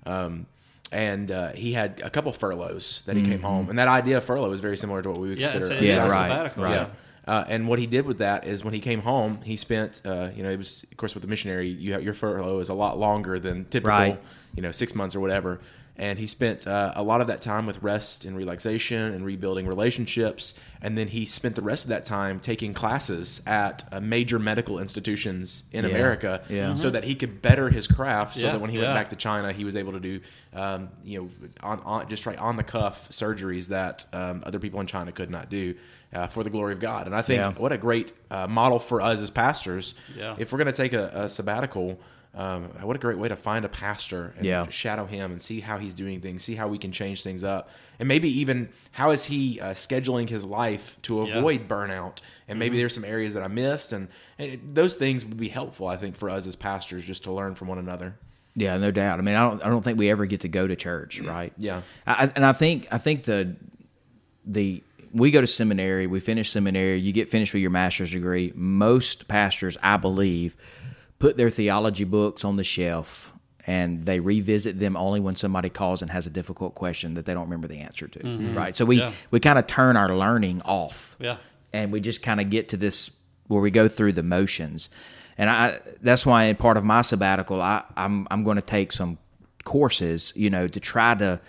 Um, 0.07 0.47
and 0.95 1.31
uh, 1.33 1.53
he 1.53 1.73
had 1.73 2.01
a 2.05 2.09
couple 2.11 2.33
furloughs 2.33 3.03
that 3.07 3.17
he 3.17 3.23
came 3.23 3.43
home, 3.43 3.69
and 3.69 3.79
that 3.79 3.89
idea 3.89 4.17
of 4.19 4.25
furlough 4.25 4.53
is 4.53 4.61
very 4.61 4.77
similar 4.77 5.03
to 5.03 5.11
what 5.11 5.19
we 5.21 5.29
would 5.31 5.39
Yeah, 5.41 5.51
consider. 5.53 5.65
it's, 5.65 5.71
a 5.75 5.79
it's 5.79 5.87
Yeah, 5.89 6.07
a 6.07 6.09
right, 6.11 6.29
sabbatical. 6.29 6.63
right. 6.65 6.73
yeah. 6.75 6.87
Uh, 7.27 7.43
and 7.49 7.67
what 7.69 7.79
he 7.79 7.87
did 7.87 8.05
with 8.07 8.19
that 8.19 8.47
is 8.47 8.63
when 8.65 8.75
he 8.75 8.81
came 8.81 9.01
home, 9.01 9.41
he 9.43 9.57
spent, 9.57 10.03
uh, 10.05 10.29
you 10.37 10.43
know, 10.43 10.51
it 10.51 10.59
was, 10.59 10.85
of 10.91 10.97
course, 10.99 11.15
with 11.15 11.23
the 11.23 11.29
missionary, 11.29 11.69
you 11.69 11.95
have, 11.95 12.03
your 12.03 12.13
furlough 12.15 12.61
is 12.61 12.69
a 12.69 12.75
lot 12.75 12.99
longer 12.99 13.39
than 13.39 13.65
typical, 13.65 13.89
Right. 13.99 14.21
you 14.55 14.63
know, 14.63 14.71
six 14.71 14.95
months 14.95 15.15
or 15.17 15.21
whatever. 15.21 15.59
And 15.97 16.19
he 16.19 16.27
spent 16.27 16.67
uh, 16.67 16.93
a 16.97 17.03
lot 17.03 17.21
of 17.21 17.27
that 17.29 17.41
time 17.41 17.67
with 17.67 17.83
rest 17.83 18.25
and 18.25 18.37
relaxation 18.37 19.15
and 19.15 19.25
rebuilding 19.25 19.67
relationships. 19.67 20.59
And 20.83 20.99
then 20.99 21.09
he 21.09 21.25
spent 21.25 21.55
the 21.55 21.63
rest 21.63 21.85
of 21.85 21.91
that 21.91 22.05
time 22.05 22.41
taking 22.41 22.75
classes 22.75 23.41
at 23.47 23.85
uh, 23.93 24.01
major 24.01 24.39
medical 24.39 24.79
institutions 24.81 25.65
in 25.73 25.85
Yeah. 25.85 25.91
America, 25.93 26.43
Yeah. 26.49 26.75
so 26.75 26.91
that 26.91 27.05
he 27.05 27.15
could 27.15 27.41
better 27.41 27.71
his 27.71 27.87
craft. 27.87 28.35
So 28.37 28.47
Yeah, 28.47 28.53
that 28.53 28.61
when 28.61 28.71
he 28.71 28.77
yeah. 28.79 28.85
went 28.85 28.95
back 28.97 29.09
to 29.11 29.17
China, 29.17 29.53
he 29.53 29.65
was 29.65 29.77
able 29.77 29.93
to 29.93 30.01
do, 30.01 30.21
um, 30.53 30.89
you 31.05 31.21
know, 31.23 31.49
on, 31.63 31.81
on 31.85 32.09
just 32.09 32.27
right 32.27 32.39
on 32.39 32.57
the 32.57 32.65
cuff 32.65 33.09
surgeries 33.11 33.69
that 33.69 34.05
um, 34.13 34.43
other 34.45 34.59
people 34.59 34.81
in 34.81 34.87
China 34.87 35.13
could 35.13 35.31
not 35.31 35.49
do. 35.49 35.75
Uh, 36.13 36.29
for 36.29 36.45
the 36.45 36.51
glory 36.51 36.73
of 36.73 36.79
God, 36.79 37.07
and 37.07 37.17
I 37.17 37.23
think 37.23 37.41
Yeah. 37.41 37.51
what 37.55 37.73
a 37.73 37.77
great 37.77 38.13
uh, 38.31 38.47
model 38.47 38.79
for 38.79 39.01
us 39.03 39.21
as 39.21 39.33
pastors. 39.33 39.97
Yeah. 40.17 40.37
If 40.39 40.53
we're 40.53 40.59
going 40.59 40.67
to 40.67 40.73
take 40.73 40.93
a, 40.93 41.11
a 41.13 41.29
sabbatical, 41.29 41.99
um, 42.35 42.65
what 42.83 42.97
a 42.97 42.99
great 42.99 43.19
way 43.19 43.29
to 43.29 43.37
find 43.37 43.65
a 43.65 43.69
pastor 43.69 44.35
and 44.37 44.45
Yeah. 44.45 44.69
shadow 44.69 45.07
him 45.07 45.31
and 45.33 45.41
see 45.41 45.61
how 45.61 45.79
he's 45.79 45.95
doing 45.95 46.21
things, 46.21 46.43
see 46.43 46.57
how 46.57 46.67
we 46.69 46.79
can 46.79 46.91
change 46.93 47.23
things 47.23 47.45
up, 47.45 47.71
and 47.99 48.09
maybe 48.09 48.29
even 48.41 48.69
how 48.93 49.11
is 49.13 49.25
he 49.25 49.61
uh, 49.61 49.75
scheduling 49.75 50.29
his 50.29 50.45
life 50.45 50.97
to 51.03 51.19
Yeah. 51.19 51.25
Mm-hmm. 51.27 51.39
avoid 51.39 51.69
burnout. 51.69 52.19
And 52.49 52.59
maybe 52.59 52.77
there's 52.77 52.93
some 52.95 53.05
areas 53.05 53.35
that 53.35 53.43
I 53.43 53.49
missed, 53.49 53.93
and, 53.93 54.09
and 54.39 54.53
it- 54.53 54.75
those 54.75 54.97
things 54.97 55.25
would 55.25 55.37
be 55.39 55.49
helpful, 55.49 55.87
I 55.87 55.97
think, 55.97 56.17
for 56.17 56.29
us 56.29 56.47
as 56.47 56.57
pastors 56.57 57.05
just 57.05 57.25
to 57.25 57.33
learn 57.33 57.55
from 57.55 57.69
one 57.69 57.79
another. 57.79 58.17
Yeah, 58.57 58.77
no 58.79 58.91
doubt. 58.91 59.19
I 59.19 59.23
mean, 59.23 59.35
I 59.35 59.49
don't, 59.49 59.63
I 59.65 59.69
don't 59.69 59.83
think 59.83 59.99
we 59.99 60.11
ever 60.11 60.27
get 60.27 60.41
to 60.41 60.49
go 60.49 60.67
to 60.67 60.77
church, 60.77 61.21
right? 61.21 61.53
Yeah. 61.59 61.83
I, 62.07 62.31
and 62.37 62.45
I 62.45 62.53
think, 62.53 62.87
I 62.93 62.99
think 62.99 63.25
the, 63.25 63.57
the, 64.47 64.83
we 65.13 65.31
go 65.31 65.41
to 65.41 65.47
seminary, 65.47 66.07
we 66.07 66.21
finish 66.21 66.51
seminary, 66.51 66.99
you 67.01 67.13
get 67.13 67.29
finished 67.29 67.53
with 67.55 67.63
your 67.63 67.71
master's 67.71 68.13
degree. 68.13 68.53
Most 68.55 69.27
pastors, 69.29 69.77
I 69.83 69.97
believe, 69.97 70.57
put 71.25 71.37
their 71.39 71.51
theology 71.51 72.05
books 72.05 72.45
on 72.45 72.57
the 72.57 72.65
shelf 72.65 73.33
and 73.67 74.05
they 74.05 74.21
revisit 74.21 74.79
them 74.79 74.95
only 74.95 75.21
when 75.21 75.35
somebody 75.35 75.71
calls 75.71 76.03
and 76.03 76.11
has 76.11 76.27
a 76.27 76.31
difficult 76.31 76.75
question 76.75 77.15
that 77.15 77.25
they 77.25 77.33
don't 77.33 77.45
remember 77.45 77.67
the 77.67 77.79
answer 77.79 78.07
to, 78.07 78.21
right? 78.55 78.77
So 78.77 78.85
we, 78.85 78.99
Yeah. 78.99 79.13
we 79.31 79.41
kind 79.41 79.59
of 79.59 79.67
turn 79.67 79.97
our 79.97 80.15
learning 80.15 80.61
off 80.67 81.17
Yeah. 81.19 81.37
and 81.73 81.91
we 81.91 82.01
just 82.01 82.23
kind 82.23 82.41
of 82.43 82.51
get 82.51 82.69
to 82.71 82.77
this 82.77 83.11
where 83.49 83.63
we 83.63 83.71
go 83.71 83.89
through 83.89 84.13
the 84.13 84.23
motions 84.23 84.89
and 85.39 85.51
i 85.51 85.79
that's 86.03 86.25
why 86.25 86.45
in 86.45 86.57
part 86.57 86.77
of 86.79 86.85
my 86.85 87.03
sabbatical 87.03 87.61
i 87.61 87.83
i'm 87.97 88.27
i'm 88.31 88.43
going 88.45 88.57
to 88.57 88.63
take 88.63 88.91
some 88.93 89.19
courses 89.65 90.33
you 90.37 90.49
know 90.51 90.67
to 90.69 90.81
try 90.81 91.15
to 91.15 91.41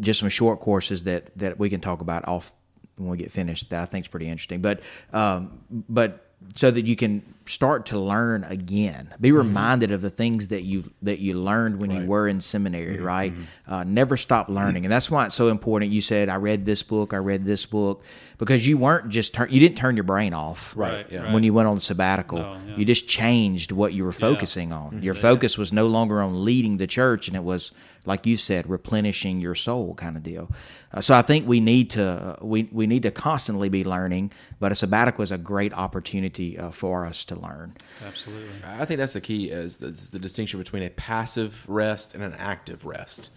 just 0.00 0.18
some 0.20 0.28
short 0.28 0.58
courses 0.60 1.02
that 1.04 1.30
that 1.36 1.58
we 1.58 1.68
can 1.70 1.80
talk 1.80 2.00
about 2.00 2.26
off 2.26 2.52
when 2.96 3.10
we 3.10 3.16
get 3.16 3.30
finished 3.30 3.70
that 3.70 3.80
i 3.80 3.84
think 3.84 4.04
is 4.04 4.08
pretty 4.08 4.26
interesting 4.28 4.60
but 4.60 4.80
um 5.12 5.58
but 5.88 6.10
so 6.54 6.70
that 6.70 6.84
you 6.86 6.96
can 6.96 7.22
start 7.48 7.86
to 7.86 7.98
learn 7.98 8.44
again. 8.44 9.14
Be 9.20 9.32
reminded 9.32 9.90
of 9.90 10.00
the 10.00 10.10
things 10.10 10.48
that 10.48 10.62
you 10.62 10.90
that 11.02 11.18
you 11.18 11.34
learned 11.34 11.80
when 11.80 11.90
you 11.90 12.06
were 12.06 12.26
in 12.28 12.40
seminary 12.40 12.98
right? 12.98 13.32
Uh, 13.66 13.84
never 13.84 14.16
stop 14.16 14.48
learning. 14.48 14.84
And 14.84 14.92
that's 14.92 15.10
why 15.10 15.26
it's 15.26 15.34
so 15.34 15.48
important. 15.48 15.92
You 15.92 16.00
said 16.00 16.28
i 16.28 16.36
read 16.36 16.64
this 16.64 16.82
book 16.82 17.12
i 17.14 17.18
read 17.18 17.44
this 17.44 17.66
book 17.66 18.02
because 18.38 18.66
you 18.66 18.78
weren't 18.78 19.08
just 19.08 19.34
turn 19.34 19.48
you 19.50 19.60
didn't 19.60 19.78
turn 19.78 19.96
your 19.96 20.04
brain 20.04 20.34
off 20.34 20.74
Right, 20.76 21.06
yeah. 21.10 21.32
when 21.32 21.42
you 21.42 21.52
went 21.54 21.68
on 21.68 21.74
the 21.76 21.80
sabbatical. 21.80 22.38
No, 22.38 22.58
yeah. 22.66 22.76
you 22.76 22.84
just 22.84 23.08
changed 23.08 23.72
what 23.72 23.92
you 23.92 24.04
were 24.04 24.12
focusing 24.12 24.72
on. 24.72 25.02
Your 25.02 25.14
focus 25.14 25.56
was 25.56 25.72
no 25.72 25.86
longer 25.86 26.20
on 26.20 26.44
leading 26.44 26.76
the 26.76 26.86
church 26.86 27.28
and 27.28 27.36
it 27.36 27.44
was 27.44 27.72
like 28.04 28.24
you 28.26 28.36
said 28.36 28.68
replenishing 28.68 29.40
your 29.40 29.54
soul 29.54 29.94
kind 29.94 30.16
of 30.16 30.22
deal. 30.22 30.50
Uh, 30.92 31.00
so 31.00 31.14
i 31.14 31.22
think 31.22 31.46
we 31.46 31.60
need 31.60 31.90
to 31.90 32.04
uh, 32.04 32.36
we, 32.40 32.68
we 32.72 32.86
need 32.86 33.02
to 33.02 33.10
constantly 33.10 33.68
be 33.68 33.84
learning 33.84 34.32
but 34.60 34.70
a 34.72 34.74
sabbatical 34.74 35.22
is 35.22 35.32
a 35.32 35.38
great 35.38 35.72
opportunity 35.74 36.56
uh, 36.58 36.70
for 36.70 37.04
us 37.04 37.24
to 37.24 37.34
learn 37.38 37.74
Absolutely. 38.06 38.48
I 38.64 38.84
think 38.84 38.98
that's 38.98 39.12
the 39.14 39.20
key 39.20 39.50
is 39.50 39.76
the, 39.78 39.88
is 39.88 40.10
the 40.10 40.18
distinction 40.18 40.58
between 40.58 40.82
a 40.82 40.90
passive 40.90 41.68
rest 41.68 42.14
and 42.14 42.22
an 42.22 42.34
active 42.38 42.84
rest. 42.84 43.30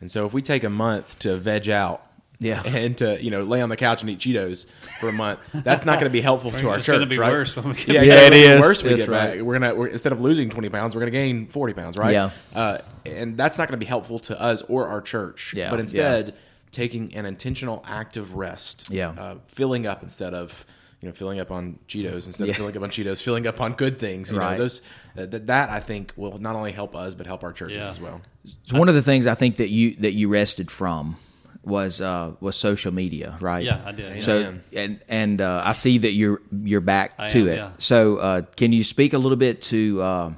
And 0.00 0.10
so 0.10 0.26
if 0.26 0.32
we 0.34 0.42
take 0.42 0.62
a 0.64 0.70
month 0.70 1.18
to 1.20 1.36
veg 1.36 1.68
out 1.70 2.02
Yeah. 2.38 2.62
and 2.66 2.96
to, 2.98 3.22
you 3.22 3.30
know, 3.30 3.42
lay 3.42 3.62
on 3.62 3.68
the 3.70 3.76
couch 3.76 4.02
and 4.02 4.10
eat 4.10 4.18
Cheetos 4.18 4.66
for 5.00 5.08
a 5.08 5.12
month, 5.12 5.40
that's 5.54 5.84
not 5.86 5.98
going 5.98 6.10
to 6.10 6.12
be 6.12 6.20
helpful 6.20 6.50
to 6.60 6.68
our 6.68 6.76
It's 6.76 6.86
church, 6.86 6.96
It's 6.96 7.04
gonna 7.04 7.06
be 7.06 7.18
right? 7.18 7.30
worse 7.32 7.56
when 7.56 7.68
we 7.70 7.74
get 7.74 7.88
yeah, 7.88 7.94
back. 8.00 8.06
Yeah, 8.06 8.12
exactly. 8.26 8.40
it 8.40 8.46
The 8.48 8.54
is. 8.54 8.60
Worse 8.60 8.82
we 8.82 8.96
get 8.96 9.08
right. 9.08 9.34
back. 9.36 9.40
We're 9.42 9.58
going 9.58 9.70
to, 9.72 9.78
we're, 9.78 9.86
instead 9.88 10.12
of 10.12 10.20
losing 10.20 10.50
20 10.50 10.68
pounds, 10.68 10.94
we're 10.94 11.00
going 11.00 11.12
to 11.12 11.18
gain 11.18 11.46
40 11.46 11.72
pounds, 11.74 11.96
right? 11.96 12.12
Yeah. 12.12 12.30
Uh, 12.54 12.78
and 13.06 13.36
that's 13.38 13.56
not 13.58 13.68
going 13.68 13.78
to 13.80 13.84
be 13.84 13.88
helpful 13.88 14.18
to 14.20 14.38
us 14.40 14.60
or 14.62 14.86
our 14.88 15.00
church. 15.00 15.54
Yeah, 15.56 15.70
But 15.70 15.76
yeah. 15.76 15.82
instead, 15.82 16.34
taking 16.72 17.14
an 17.14 17.24
intentional 17.24 17.82
active 17.88 18.34
rest, 18.34 18.90
Yeah. 18.90 19.10
uh, 19.10 19.36
filling 19.46 19.86
up 19.86 20.02
instead 20.02 20.34
of, 20.34 20.66
you 21.06 21.12
know, 21.12 21.14
filling 21.14 21.38
up 21.38 21.50
on 21.52 21.78
Cheetos 21.86 22.26
instead 22.26 22.46
Yeah. 22.48 22.50
of 22.50 22.56
filling 22.56 22.76
up 22.76 22.82
on 22.82 22.90
Cheetos, 22.90 23.22
filling 23.22 23.46
up 23.46 23.60
on 23.60 23.74
good 23.74 23.98
things. 23.98 24.32
You 24.32 24.38
Right. 24.38 24.52
know, 24.58 24.64
those 24.64 24.82
that, 25.14 25.46
that 25.46 25.70
I 25.70 25.78
think 25.78 26.12
will 26.16 26.38
not 26.38 26.56
only 26.56 26.72
help 26.72 26.96
us 26.96 27.14
but 27.14 27.26
help 27.26 27.44
our 27.44 27.52
churches 27.52 27.76
Yeah. 27.78 27.88
as 27.90 28.00
well. 28.00 28.20
so 28.64 28.76
one 28.78 28.88
of 28.88 28.94
the 28.94 29.02
things 29.02 29.26
i 29.26 29.34
think 29.34 29.56
that 29.56 29.70
you 29.70 29.96
that 29.96 30.12
you 30.14 30.28
rested 30.28 30.70
from 30.70 31.16
was 31.64 32.00
uh 32.00 32.32
was 32.40 32.54
social 32.54 32.92
media 32.92 33.36
right 33.40 33.64
Yeah, 33.64 33.82
I 33.84 33.92
did. 33.92 34.24
So 34.24 34.36
Amen. 34.38 34.60
and 34.72 35.00
and 35.08 35.40
uh, 35.40 35.62
I 35.64 35.72
see 35.72 35.98
that 35.98 36.12
you're 36.12 36.40
you're 36.70 36.80
back 36.96 37.14
I 37.18 37.28
to 37.30 37.40
am, 37.40 37.48
it. 37.48 37.56
yeah. 37.56 37.70
So 37.78 38.18
uh, 38.18 38.42
can 38.56 38.72
you 38.72 38.84
speak 38.84 39.12
a 39.14 39.18
little 39.18 39.36
bit 39.46 39.62
to, 39.62 40.00
uh, 40.02 40.32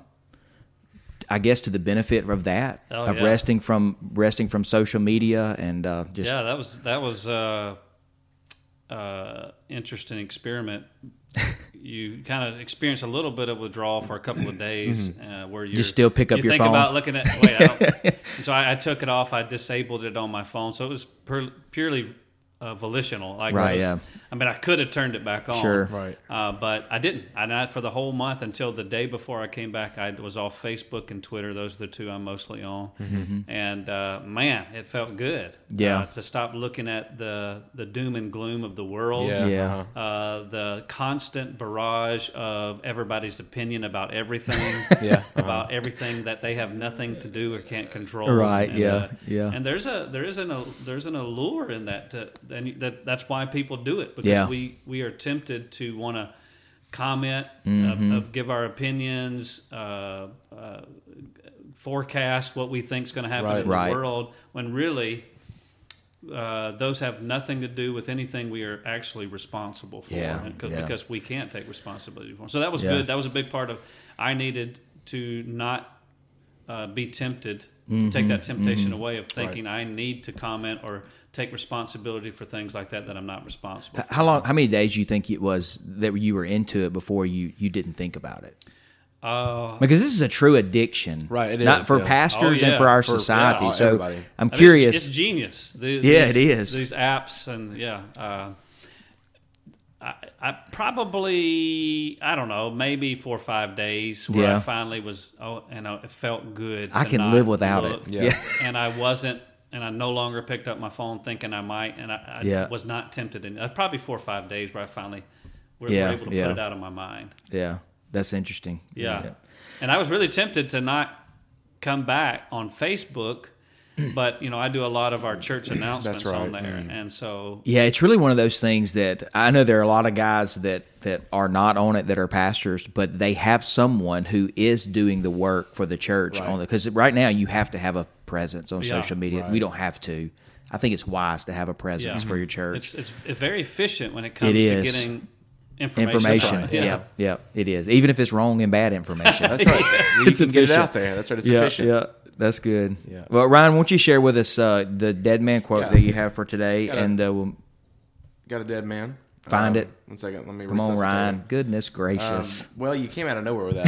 I 1.29 1.39
guess, 1.39 1.61
to 1.61 1.71
the 1.71 1.79
benefit 1.79 2.29
of 2.29 2.45
that 2.45 2.85
Oh, 2.91 3.05
of 3.05 3.17
yeah. 3.19 3.25
resting 3.25 3.61
from 3.61 3.97
resting 4.15 4.49
from 4.49 4.65
social 4.65 5.01
media 5.01 5.55
and 5.59 5.87
uh, 5.87 6.05
just 6.15 6.31
yeah, 6.31 6.43
that 6.43 6.57
was 6.57 6.79
that 6.81 7.03
was 7.03 7.29
uh, 7.29 7.75
uh, 8.91 9.51
interesting 9.69 10.19
experiment. 10.19 10.85
you 11.75 12.23
kind 12.25 12.53
of 12.55 12.59
experience 12.61 13.03
a 13.03 13.07
little 13.07 13.31
bit 13.31 13.49
of 13.49 13.59
withdrawal 13.59 14.01
for 14.01 14.17
a 14.17 14.21
couple 14.21 14.49
of 14.49 14.57
days, 14.59 15.17
uh, 15.21 15.47
where 15.47 15.65
you 15.65 15.75
Mm-hmm. 15.75 15.83
still 15.83 16.11
pick 16.11 16.33
up 16.33 16.39
you 16.39 16.45
your 16.45 16.53
think 16.53 16.63
phone? 16.63 16.69
about 16.71 16.95
looking 16.95 17.17
at. 17.17 17.27
Wait, 17.43 17.57
I 17.61 18.11
so 18.43 18.53
I, 18.53 18.73
I 18.73 18.75
took 18.77 19.03
it 19.03 19.09
off. 19.09 19.33
I 19.33 19.43
disabled 19.43 20.05
it 20.05 20.17
on 20.17 20.31
my 20.31 20.43
phone, 20.45 20.73
so 20.73 20.87
it 20.87 20.89
was 20.89 21.05
pur- 21.05 21.53
purely 21.71 22.15
uh, 22.61 22.75
volitional. 22.75 23.37
Like 23.37 23.55
it 23.55 23.57
Right, 23.57 23.71
was- 23.73 23.81
yeah. 23.81 23.99
I 24.31 24.35
mean, 24.35 24.49
I 24.49 24.55
could 24.55 24.79
have 24.79 24.91
turned 24.91 25.15
it 25.15 25.25
back 25.25 25.49
on. 25.49 25.55
Sure. 25.55 25.85
Right. 25.87 26.19
Uh, 26.29 26.53
but 26.53 26.87
I 26.91 26.99
didn't. 26.99 27.25
I 27.35 27.47
not 27.47 27.73
for 27.73 27.81
the 27.81 27.91
whole 27.91 28.13
month 28.13 28.43
until 28.43 28.73
the 28.73 28.85
day 28.85 29.07
before 29.07 29.41
I 29.41 29.47
came 29.49 29.73
back. 29.73 29.97
I 29.97 30.11
was 30.11 30.37
off 30.37 30.61
Facebook 30.61 31.11
and 31.11 31.23
Twitter. 31.23 31.55
Those 31.55 31.77
are 31.77 31.79
the 31.79 31.87
two 31.87 32.11
I'm 32.11 32.25
mostly 32.25 32.63
on. 32.63 32.91
And 33.49 33.89
uh, 33.89 34.21
man, 34.25 34.67
it 34.75 34.87
felt 34.89 35.17
good. 35.17 35.53
Mm-hmm. 35.53 35.81
Yeah. 35.81 35.99
Uh, 36.01 36.07
to 36.07 36.23
stop 36.23 36.55
looking 36.55 36.89
at 36.89 37.17
the 37.19 37.63
the 37.75 37.87
doom 37.87 38.17
and 38.17 38.33
gloom 38.33 38.65
of 38.65 38.77
the 38.77 38.85
world. 38.85 39.29
Yeah. 39.29 39.47
Yeah. 39.47 39.75
uh-huh. 39.95 39.99
Uh, 40.01 40.43
the 40.51 40.85
constant 40.89 41.59
barrage 41.59 42.29
of 42.35 42.81
everybody's 42.85 43.41
opinion 43.41 43.85
about 43.85 44.13
everything. 44.15 44.59
Yeah, 45.01 45.19
uh-huh. 45.19 45.41
About 45.41 45.73
everything 45.73 46.25
that 46.25 46.43
they 46.43 46.55
have 46.55 46.75
nothing 46.75 47.21
to 47.21 47.29
do 47.29 47.55
or 47.55 47.61
can't 47.61 47.91
control. 47.91 48.31
Right, 48.31 48.69
And, 48.69 48.79
yeah, 48.79 48.95
uh, 48.95 49.09
yeah. 49.27 49.51
And 49.55 49.65
there's 49.65 49.87
a 49.87 50.09
there 50.11 50.25
is 50.25 50.39
an 50.39 50.51
a, 50.51 50.65
there's 50.85 51.07
an 51.07 51.15
allure 51.15 51.71
in 51.71 51.85
that, 51.87 52.11
to, 52.11 52.31
and 52.51 52.69
that 52.81 53.05
that's 53.05 53.29
why 53.29 53.45
people 53.47 53.77
do 53.77 54.01
it 54.01 54.17
because 54.17 54.27
Yeah. 54.31 54.49
we 54.49 54.77
we 54.87 55.03
are 55.03 55.11
tempted 55.11 55.71
to 55.73 55.97
want 55.97 56.17
to 56.17 56.33
comment, 56.91 57.47
Mm-hmm. 57.67 58.13
uh, 58.13 58.17
uh, 58.17 58.21
give 58.33 58.51
our 58.51 58.65
opinions, 58.65 59.63
uh, 59.73 60.29
uh, 60.57 60.81
forecast 61.75 62.57
what 62.57 62.71
we 62.71 62.81
think 62.81 63.07
is 63.07 63.13
going 63.13 63.25
to 63.29 63.33
happen 63.35 63.51
Right. 63.51 63.59
in 63.61 63.65
the 63.69 63.75
Right. 63.75 63.93
world, 63.93 64.35
when 64.53 64.73
really 64.73 65.25
uh, 66.33 66.73
those 66.73 66.99
have 66.99 67.23
nothing 67.23 67.61
to 67.61 67.69
do 67.69 67.93
with 67.93 68.09
anything 68.09 68.51
we 68.51 68.65
are 68.65 68.83
actually 68.85 69.27
responsible 69.27 70.03
for. 70.03 70.15
Yeah, 70.15 70.45
And 70.45 70.59
'cause- 70.59 70.73
yeah. 70.73 70.83
because 70.83 71.09
we 71.09 71.21
can't 71.21 71.51
take 71.51 71.69
responsibility 71.69 72.33
for. 72.35 72.49
So 72.49 72.59
that 72.59 72.73
was 72.73 72.83
Yeah. 72.83 72.91
good. 72.91 73.07
That 73.07 73.17
was 73.17 73.25
a 73.25 73.31
big 73.31 73.51
part 73.51 73.71
of. 73.71 73.79
I 74.19 74.35
needed 74.35 74.81
to 75.07 75.45
not 75.47 75.95
uh, 76.69 76.87
be 76.89 77.07
tempted, 77.07 77.65
take 78.11 78.29
that 78.29 78.43
temptation 78.43 78.93
away 78.93 79.17
of 79.17 79.27
thinking 79.29 79.67
I 79.67 79.85
need 79.85 80.25
to 80.25 80.33
comment 80.33 80.81
or 80.85 81.05
take 81.33 81.53
responsibility 81.53 82.31
for 82.31 82.45
things 82.45 82.75
like 82.75 82.91
that 82.91 83.07
that 83.07 83.17
I'm 83.17 83.27
not 83.27 83.45
responsible. 83.45 84.01
for. 84.03 84.15
how 84.15 84.25
long? 84.25 84.43
How 84.45 84.53
many 84.53 84.67
days 84.69 84.95
do 84.95 85.01
you 85.01 85.07
think 85.07 85.31
it 85.31 85.41
was 85.41 85.79
that 85.87 86.15
you 86.17 86.35
were 86.35 86.45
into 86.45 86.81
it 86.85 86.93
before 86.93 87.25
you 87.27 87.53
you 87.59 87.71
didn't 87.71 87.95
think 87.95 88.17
about 88.17 88.45
it? 88.45 88.65
Uh, 89.23 89.77
Because 89.79 90.01
this 90.01 90.13
is 90.13 90.21
a 90.21 90.29
true 90.29 90.55
addiction, 90.55 91.27
Right, 91.29 91.51
it 91.61 91.65
Not 91.65 91.81
is, 91.81 91.87
for 91.89 91.99
yeah. 91.99 92.05
pastors 92.07 92.63
Oh, 92.63 92.67
and 92.67 92.77
for 92.77 92.87
our 92.87 93.03
For- 93.03 93.11
society. 93.19 93.65
yeah, 93.65 93.71
so 93.73 93.87
everybody. 93.87 94.15
I'm 94.17 94.23
I 94.39 94.45
mean, 94.45 94.49
it's- 94.49 94.59
curious. 94.59 94.97
It's, 94.97 95.09
genius. 95.09 95.73
The, 95.73 95.91
Yeah, 95.91 96.27
these, 96.27 96.37
it 96.37 96.59
is. 96.59 96.77
These 96.77 96.93
apps 96.93 97.49
and 97.49 97.77
yeah. 97.77 98.03
Uh, 98.17 98.51
I, 100.01 100.15
I 100.41 100.53
probably 101.13 102.19
I 102.23 102.35
don't 102.37 102.49
know 102.49 102.71
maybe 102.71 103.15
four 103.15 103.35
or 103.37 103.41
five 103.41 103.75
days 103.77 104.29
where 104.31 104.45
Yeah. 104.45 104.57
I 104.57 104.61
finally 104.61 105.01
was 105.01 105.33
oh 105.41 105.65
and 105.71 105.87
I, 105.89 105.97
it 105.97 106.11
felt 106.11 106.55
good. 106.55 106.91
I 106.93 107.05
can 107.05 107.31
live 107.31 107.47
without 107.47 107.85
look. 107.85 108.07
it. 108.07 108.13
Yeah. 108.13 108.23
Yeah. 108.25 108.37
and 108.63 108.77
I 108.77 108.97
wasn't 108.99 109.43
and 109.73 109.83
I 109.85 109.91
no 109.91 110.11
longer 110.11 110.41
picked 110.43 110.69
up 110.69 110.79
my 110.79 110.89
phone 110.89 111.19
thinking 111.21 111.53
I 111.53 111.61
might 111.63 111.99
and 111.99 112.13
I, 112.13 112.41
I 112.41 112.43
Yeah. 112.45 112.69
was 112.69 112.85
not 112.85 113.13
tempted. 113.13 113.45
And 113.45 113.59
uh, 113.59 113.69
probably 113.69 113.99
four 113.99 114.17
or 114.17 114.21
five 114.21 114.49
days 114.49 114.73
where 114.73 114.83
I 114.83 114.87
finally 114.87 115.25
were, 115.79 115.91
Yeah, 115.91 116.09
were 116.09 116.15
able 116.15 116.27
to 116.27 116.35
yeah. 116.37 116.45
put 116.47 116.53
it 116.53 116.59
out 116.59 116.73
of 116.73 116.79
my 116.79 116.91
mind. 116.91 117.31
yeah, 117.51 117.79
that's 118.13 118.33
interesting. 118.33 118.81
Yeah. 118.95 119.31
And 119.81 119.91
I 119.93 119.99
was 119.99 120.09
really 120.11 120.29
tempted 120.29 120.71
to 120.71 120.81
not 120.81 121.13
come 121.81 122.05
back 122.07 122.43
on 122.51 122.71
Facebook, 122.71 123.47
but 124.15 124.43
you 124.43 124.51
know, 124.51 124.59
I 124.59 124.69
do 124.69 124.85
a 124.85 124.89
lot 124.89 125.13
of 125.13 125.25
our 125.25 125.37
church 125.37 125.69
announcements 125.69 126.25
right. 126.25 126.35
on 126.35 126.53
mm-hmm. 126.53 126.65
there. 126.65 126.87
And 126.89 127.11
so 127.11 127.63
Yeah, 127.65 127.83
it's 127.83 128.03
really 128.03 128.17
one 128.17 128.31
of 128.31 128.37
those 128.37 128.61
things 128.61 128.95
that 128.95 129.29
I 129.35 129.51
know 129.51 129.65
there 129.65 129.79
are 129.79 129.83
a 129.83 129.89
lot 129.89 130.07
of 130.07 130.15
guys 130.15 130.55
that 130.57 130.85
that 131.03 131.23
are 131.33 131.49
not 131.49 131.77
on 131.77 131.97
it 131.97 132.09
that 132.09 132.19
are 132.19 132.29
pastors, 132.29 132.87
but 132.87 133.19
they 133.19 133.35
have 133.35 133.65
someone 133.65 134.25
who 134.25 134.51
is 134.57 134.85
doing 134.85 135.23
the 135.23 135.31
work 135.31 135.75
for 135.75 135.87
the 135.87 135.97
church 135.97 136.41
Right. 136.41 136.49
on 136.49 136.61
it 136.61 136.65
because 136.65 136.89
right 136.91 137.15
now 137.15 137.29
you 137.29 137.47
have 137.47 137.71
to 137.73 137.79
have 137.79 137.97
a 137.97 138.07
presence 138.27 138.73
on 138.73 138.83
Yeah, 138.83 139.01
social 139.01 139.17
media. 139.17 139.49
We 139.51 139.59
don't 139.59 139.77
have 139.77 140.01
to. 140.01 140.31
I 140.71 140.77
think 140.77 140.93
it's 140.93 141.07
wise 141.07 141.47
to 141.47 141.53
have 141.53 141.69
a 141.69 141.75
presence 141.75 142.23
for 142.23 142.37
your 142.37 142.47
mm-hmm. 142.47 142.51
church. 142.51 142.77
It's, 142.77 142.95
it's 142.95 143.13
it's 143.25 143.41
very 143.41 143.61
efficient 143.61 144.15
when 144.15 144.25
it 144.25 144.35
comes 144.35 144.55
It 144.55 144.77
to 144.77 144.83
getting 144.83 145.29
information. 145.81 146.17
information. 146.17 146.61
right, 146.63 146.73
Yeah. 146.73 146.85
yeah. 146.85 147.01
yeah, 147.17 147.37
it 147.55 147.69
is. 147.69 147.89
Even 147.89 148.11
if 148.11 148.19
it's 148.21 148.33
wrong 148.33 148.61
and 148.63 148.71
bad 148.73 148.93
information. 148.93 149.49
That's 149.51 149.65
right. 149.65 150.05
You 150.21 150.27
It's 150.29 150.41
can 150.41 150.51
get 150.51 150.65
it 150.65 150.71
out 150.71 150.93
there. 150.93 151.15
That's 151.15 151.31
right. 151.31 151.39
It's 151.39 151.47
yeah, 151.47 151.59
efficient. 151.61 151.89
yeah, 151.89 152.07
that's 152.37 152.59
good. 152.59 152.97
Yeah. 153.09 153.25
Well, 153.31 153.47
Ryan, 153.47 153.75
won't 153.77 153.91
you 153.91 153.99
share 153.99 154.21
with 154.21 154.37
us 154.37 154.59
uh, 154.59 154.85
the 154.89 155.13
dead 155.13 155.41
man 155.43 155.61
quote 155.63 155.83
Yeah. 155.83 155.89
that 155.91 156.01
you 156.01 156.13
have 156.13 156.35
for 156.35 156.45
today, 156.45 156.87
Gotta- 156.89 157.01
and 157.01 157.21
uh, 157.21 157.33
we'll 157.33 157.57
Got 158.49 158.63
a 158.63 158.65
dead 158.65 158.85
man. 158.87 159.17
Find 159.43 159.77
Um, 159.77 159.83
it. 159.83 159.89
One 160.07 160.19
second. 160.19 160.47
Let 160.47 160.55
me 160.57 160.67
come 160.67 160.81
on, 160.81 160.97
Ryan. 160.99 161.35
him. 161.37 161.45
Goodness 161.49 161.89
Um, 161.89 161.95
gracious. 161.95 162.67
well, 162.77 162.95
you 162.95 163.09
came 163.09 163.27
out 163.27 163.37
of 163.39 163.45
nowhere 163.45 163.65
with 163.67 163.77
that, 163.77 163.87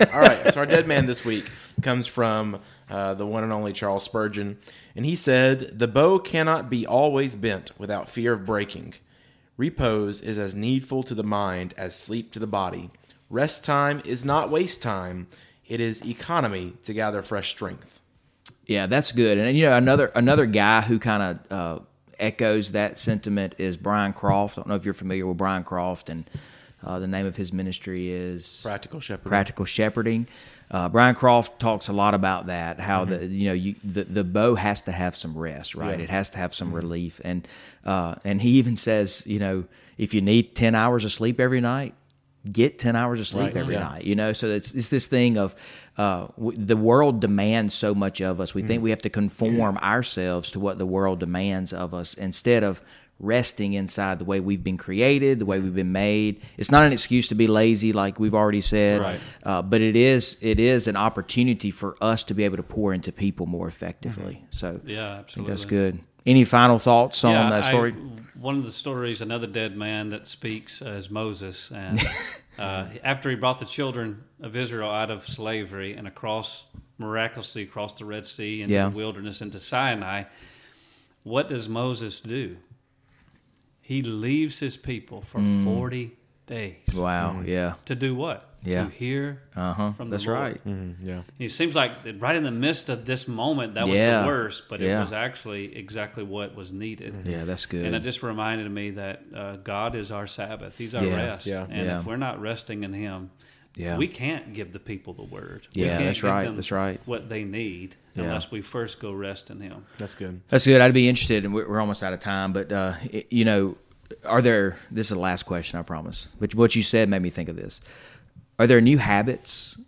Jon. 0.00 0.08
All 0.14 0.20
right, 0.20 0.52
so 0.52 0.60
our 0.60 0.66
dead 0.66 0.86
man 0.86 1.06
this 1.06 1.24
week 1.24 1.48
comes 1.82 2.06
from 2.06 2.58
uh, 2.90 3.14
the 3.14 3.24
one 3.26 3.42
and 3.42 3.52
only 3.52 3.72
Charles 3.72 4.02
Spurgeon, 4.02 4.58
and 4.96 5.06
he 5.06 5.14
said, 5.14 5.78
"The 5.78 5.88
bow 5.88 6.18
cannot 6.18 6.68
be 6.68 6.86
always 6.86 7.36
bent 7.36 7.70
without 7.78 8.10
fear 8.10 8.32
of 8.34 8.44
breaking. 8.44 8.94
Repose 9.56 10.20
is 10.22 10.38
as 10.38 10.54
needful 10.54 11.02
to 11.04 11.14
the 11.14 11.22
mind 11.22 11.74
as 11.76 11.94
sleep 11.94 12.32
to 12.32 12.38
the 12.38 12.46
body. 12.46 12.90
Rest 13.30 13.64
time 13.64 14.02
is 14.04 14.24
not 14.24 14.50
waste 14.50 14.82
time; 14.82 15.26
it 15.66 15.80
is 15.80 16.04
economy 16.04 16.74
to 16.84 16.92
gather 16.94 17.22
fresh 17.22 17.50
strength." 17.50 18.00
Yeah, 18.66 18.86
that's 18.86 19.12
good. 19.12 19.38
And 19.38 19.56
you 19.56 19.66
know, 19.66 19.76
another 19.76 20.06
another 20.14 20.46
guy 20.46 20.80
who 20.82 20.98
kind 20.98 21.22
of 21.50 21.52
uh, 21.52 21.82
echoes 22.18 22.72
that 22.72 22.98
sentiment 22.98 23.54
is 23.58 23.76
Brian 23.76 24.12
Croft. 24.12 24.58
I 24.58 24.62
don't 24.62 24.68
know 24.68 24.74
if 24.76 24.84
you're 24.84 24.94
familiar 24.94 25.26
with 25.26 25.36
Brian 25.36 25.64
Croft, 25.64 26.08
and 26.08 26.28
uh, 26.84 26.98
the 26.98 27.06
name 27.06 27.26
of 27.26 27.36
his 27.36 27.52
ministry 27.52 28.10
is 28.10 28.60
Practical 28.62 29.00
shepherd. 29.00 29.28
practical 29.28 29.64
shepherding. 29.64 30.26
Uh, 30.72 30.88
Brian 30.88 31.14
Croft 31.14 31.58
talks 31.60 31.88
a 31.88 31.92
lot 31.92 32.14
about 32.14 32.46
that. 32.46 32.80
How 32.80 33.04
the 33.04 33.26
you 33.26 33.46
know 33.48 33.52
you, 33.52 33.74
the 33.84 34.04
the 34.04 34.24
bow 34.24 34.54
has 34.54 34.82
to 34.82 34.92
have 34.92 35.14
some 35.14 35.36
rest, 35.36 35.74
right? 35.74 35.98
Yeah. 35.98 36.04
It 36.04 36.10
has 36.10 36.30
to 36.30 36.38
have 36.38 36.54
some 36.54 36.72
relief, 36.72 37.20
and 37.24 37.46
uh, 37.84 38.14
and 38.24 38.40
he 38.40 38.52
even 38.52 38.76
says, 38.76 39.22
you 39.26 39.38
know, 39.38 39.64
if 39.98 40.14
you 40.14 40.22
need 40.22 40.54
ten 40.56 40.74
hours 40.74 41.04
of 41.04 41.12
sleep 41.12 41.38
every 41.40 41.60
night, 41.60 41.94
get 42.50 42.78
10 42.78 42.96
hours 42.96 43.20
of 43.20 43.26
sleep 43.28 43.48
Right, 43.54 43.56
every 43.56 43.74
yeah. 43.74 43.80
night 43.88 44.02
you 44.04 44.16
know 44.16 44.32
so 44.32 44.48
it's, 44.48 44.74
it's 44.74 44.88
this 44.88 45.06
thing 45.06 45.36
of 45.38 45.54
uh, 45.96 46.26
w- 46.36 46.56
the 46.58 46.76
world 46.76 47.20
demands 47.20 47.72
so 47.72 47.94
much 47.94 48.20
of 48.20 48.40
us 48.40 48.52
we 48.52 48.64
Mm. 48.64 48.66
think 48.66 48.82
we 48.82 48.90
have 48.90 49.02
to 49.02 49.10
conform 49.10 49.78
ourselves 49.78 50.50
to 50.50 50.58
what 50.58 50.76
the 50.76 50.84
world 50.86 51.20
demands 51.20 51.72
of 51.72 51.94
us 51.94 52.14
instead 52.14 52.64
of 52.64 52.82
resting 53.18 53.72
inside 53.74 54.18
the 54.18 54.24
way 54.24 54.40
we've 54.40 54.64
been 54.64 54.76
created 54.76 55.38
the 55.38 55.44
way 55.46 55.60
we've 55.60 55.74
been 55.76 55.92
made 55.92 56.40
it's 56.56 56.72
not 56.72 56.84
an 56.84 56.92
excuse 56.92 57.28
to 57.28 57.34
be 57.36 57.46
lazy 57.46 57.92
like 57.92 58.18
we've 58.18 58.34
already 58.34 58.60
said 58.60 59.00
Right. 59.00 59.20
uh, 59.44 59.62
but 59.62 59.80
it 59.80 59.94
is 59.94 60.36
it 60.40 60.58
is 60.58 60.88
an 60.88 60.96
opportunity 60.96 61.70
for 61.70 61.96
us 62.00 62.24
to 62.24 62.34
be 62.34 62.42
able 62.44 62.56
to 62.56 62.62
pour 62.64 62.92
into 62.92 63.12
people 63.12 63.46
more 63.46 63.68
effectively 63.68 64.44
so 64.50 64.80
Yeah, 64.84 65.04
I 65.12 65.14
think 65.16 65.18
absolutely. 65.24 65.52
that's 65.52 65.64
good 65.66 65.98
any 66.26 66.44
final 66.44 66.78
thoughts 66.80 67.22
on 67.22 67.32
Yeah, 67.34 67.50
that 67.50 67.64
I- 67.64 67.68
story 67.68 67.94
one 68.34 68.56
of 68.58 68.64
the 68.64 68.72
stories, 68.72 69.20
another 69.20 69.46
dead 69.46 69.76
man 69.76 70.08
that 70.08 70.26
speaks 70.26 70.82
uh, 70.82 70.86
is 70.90 71.08
Moses, 71.08 71.70
and 71.70 72.00
uh, 72.58 72.86
after 73.04 73.30
he 73.30 73.36
brought 73.36 73.60
the 73.60 73.64
children 73.66 74.24
of 74.40 74.56
Israel 74.56 74.90
out 74.90 75.12
of 75.12 75.28
slavery 75.28 75.92
and 75.94 76.08
across 76.08 76.64
miraculously 76.98 77.62
across 77.62 77.94
the 77.94 78.04
Red 78.04 78.26
Sea 78.26 78.62
into 78.62 78.74
Yeah. 78.74 78.88
the 78.88 78.96
wilderness 78.96 79.42
into 79.42 79.60
Sinai, 79.60 80.24
what 81.22 81.48
does 81.48 81.68
Moses 81.68 82.20
do? 82.20 82.56
He 83.82 84.02
leaves 84.02 84.60
his 84.60 84.76
people 84.76 85.20
for 85.22 85.38
Mm. 85.40 85.64
forty 85.64 86.12
days. 86.46 86.94
wow 86.94 87.42
yeah 87.44 87.74
To 87.86 87.94
do 87.94 88.14
what? 88.14 88.48
Yeah. 88.64 88.84
To 88.84 88.90
hear 88.90 89.42
uh-huh 89.56 89.92
from 89.94 90.08
the 90.10 90.14
that's 90.16 90.26
Lord. 90.26 90.38
right 90.38 90.64
Mhm, 90.66 90.94
yeah. 91.02 91.22
It 91.38 91.48
seems 91.50 91.74
like 91.74 91.92
right 92.18 92.36
in 92.36 92.44
the 92.44 92.50
midst 92.52 92.88
of 92.88 93.04
this 93.06 93.26
moment, 93.26 93.74
that 93.74 93.86
was 93.88 93.96
Yeah. 93.96 94.22
the 94.22 94.28
worst, 94.28 94.68
but 94.68 94.78
Yeah. 94.80 94.98
it 94.98 95.00
was 95.00 95.12
actually 95.12 95.76
exactly 95.76 96.22
what 96.22 96.54
was 96.54 96.72
needed. 96.72 97.12
yeah 97.24 97.44
that's 97.44 97.66
good 97.66 97.84
And 97.84 97.94
it 97.96 98.02
just 98.04 98.22
reminded 98.22 98.70
me 98.70 98.90
that 98.92 99.22
uh, 99.34 99.56
God 99.56 99.94
is 99.96 100.10
our 100.12 100.26
Sabbath. 100.28 100.78
He's 100.78 100.94
our 100.94 101.04
Yeah, 101.04 101.16
rest. 101.16 101.46
yeah, 101.46 101.66
and 101.68 101.86
yeah. 101.86 101.98
if 102.00 102.06
we're 102.06 102.16
not 102.28 102.40
resting 102.40 102.84
in 102.84 102.92
Him, 102.92 103.30
Yeah. 103.74 103.96
we 103.96 104.06
can't 104.06 104.52
give 104.52 104.72
the 104.72 104.78
people 104.78 105.14
the 105.14 105.22
word. 105.24 105.66
We 105.74 105.82
Yeah, 105.82 105.92
can't 105.96 106.04
that's 106.06 106.18
give 106.20 106.30
right, 106.30 106.44
them 106.44 106.56
that's 106.56 106.70
right. 106.70 107.00
What 107.06 107.28
they 107.30 107.44
need 107.44 107.96
Yeah. 108.14 108.24
unless 108.24 108.50
we 108.50 108.60
first 108.60 109.00
go 109.00 109.12
rest 109.12 109.48
in 109.50 109.60
Him. 109.60 109.86
That's 109.98 110.14
good. 110.14 110.42
That's 110.48 110.64
good. 110.66 110.80
I'd 110.80 110.92
be 110.92 111.08
interested, 111.08 111.44
and 111.46 111.54
we're 111.54 111.66
we're 111.68 111.80
almost 111.80 112.02
out 112.02 112.12
of 112.12 112.20
time. 112.20 112.52
But 112.52 112.70
uh, 112.72 112.94
it- 113.10 113.32
you 113.32 113.44
know, 113.46 113.76
are 114.26 114.42
there? 114.42 114.76
This 114.90 115.06
is 115.10 115.16
the 115.16 115.22
last 115.22 115.44
question, 115.44 115.78
I 115.78 115.82
promise. 115.82 116.30
But 116.38 116.54
what 116.54 116.76
you 116.76 116.82
said 116.82 117.08
made 117.08 117.22
me 117.22 117.30
think 117.30 117.48
of 117.48 117.56
this. 117.56 117.80
Are 118.58 118.66
there 118.66 118.80
new 118.82 118.98
habits 118.98 119.78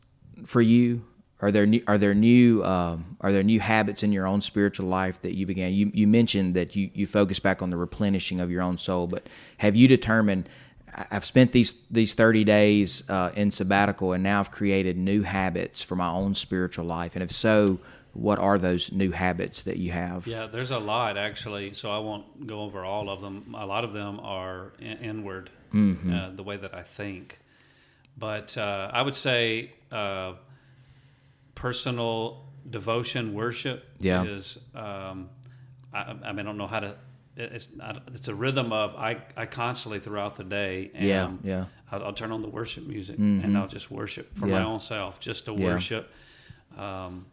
for 0.47 0.63
you? 0.63 1.05
Are 1.41 1.51
there 1.51 1.67
new, 1.67 1.83
are 1.87 1.99
there 1.99 2.15
new 2.15 2.65
um, 2.65 3.19
are 3.21 3.33
there 3.33 3.43
new 3.43 3.61
habits 3.61 4.03
in 4.03 4.13
your 4.13 4.27
own 4.27 4.41
spiritual 4.41 4.87
life 4.89 5.21
that 5.23 5.35
you 5.35 5.45
began? 5.45 5.75
You 5.75 5.91
you 5.93 6.07
mentioned 6.07 6.55
that 6.55 6.75
you 6.75 6.89
you 6.95 7.07
focus 7.07 7.39
back 7.39 7.61
on 7.61 7.69
the 7.69 7.77
replenishing 7.77 8.41
of 8.41 8.51
your 8.51 8.63
own 8.63 8.79
soul, 8.79 9.07
but 9.07 9.29
have 9.59 9.77
you 9.77 9.87
determined? 9.89 10.49
I've 11.11 11.25
spent 11.25 11.53
these 11.53 11.75
these 11.91 12.15
thirty 12.15 12.45
days 12.45 13.03
uh, 13.09 13.31
in 13.35 13.51
sabbatical, 13.51 14.13
and 14.13 14.23
now 14.23 14.41
I've 14.41 14.51
created 14.51 14.97
new 14.97 15.23
habits 15.23 15.83
for 15.83 15.97
my 15.97 16.09
own 16.09 16.35
spiritual 16.35 16.85
life. 16.85 17.15
And 17.17 17.23
if 17.23 17.33
so, 17.33 17.79
what 18.13 18.39
are 18.39 18.59
those 18.59 18.93
new 18.93 19.11
habits 19.11 19.63
that 19.63 19.77
you 19.79 19.91
have? 19.93 20.27
Yeah, 20.27 20.47
there's 20.47 20.71
a 20.71 20.79
lot 20.79 21.17
actually, 21.19 21.73
so 21.73 21.91
I 21.91 21.99
won't 21.99 22.47
go 22.47 22.61
over 22.63 22.85
all 22.85 23.11
of 23.11 23.21
them. 23.21 23.55
A 23.59 23.67
lot 23.67 23.83
of 23.85 23.93
them 23.93 24.21
are 24.21 24.73
in- 24.79 24.99
inward, 24.99 25.51
Mm-hmm. 25.73 26.13
uh, 26.15 26.31
the 26.31 26.45
way 26.45 26.57
that 26.57 26.73
I 26.75 26.83
think. 26.83 27.41
But 28.17 28.57
uh, 28.57 28.91
I 28.93 29.03
would 29.03 29.17
say 29.17 29.73
uh, 29.91 30.35
personal 31.55 32.45
devotion, 32.69 33.35
worship 33.35 33.85
Yeah. 34.01 34.25
is. 34.25 34.59
Um, 34.75 35.29
I, 35.93 36.15
I 36.25 36.33
mean, 36.33 36.41
I 36.41 36.43
don't 36.43 36.59
know 36.59 36.67
how 36.67 36.81
to. 36.81 36.95
It- 37.37 37.53
It's 37.53 37.75
not, 37.75 38.03
it's 38.15 38.29
a 38.29 38.35
rhythm 38.35 38.73
of 38.73 38.95
I, 38.97 39.19
I 39.37 39.47
constantly 39.47 40.01
throughout 40.01 40.37
the 40.37 40.45
day. 40.45 40.91
And 40.95 41.07
Yeah, 41.07 41.31
yeah. 41.43 41.55
Mm-hmm. 41.61 41.95
I'll, 41.95 42.05
I'll 42.07 42.13
turn 42.13 42.33
on 42.33 42.43
the 42.43 42.49
worship 42.49 42.87
music 42.87 43.19
and 43.19 43.57
I'll 43.57 43.69
just 43.69 43.91
worship 43.91 44.37
for 44.37 44.47
my 44.47 44.63
own 44.63 44.81
self, 44.81 45.21
just 45.21 45.45
to 45.47 45.53
Yeah. 45.53 45.65
worship, 45.75 46.11
um, 46.77 47.27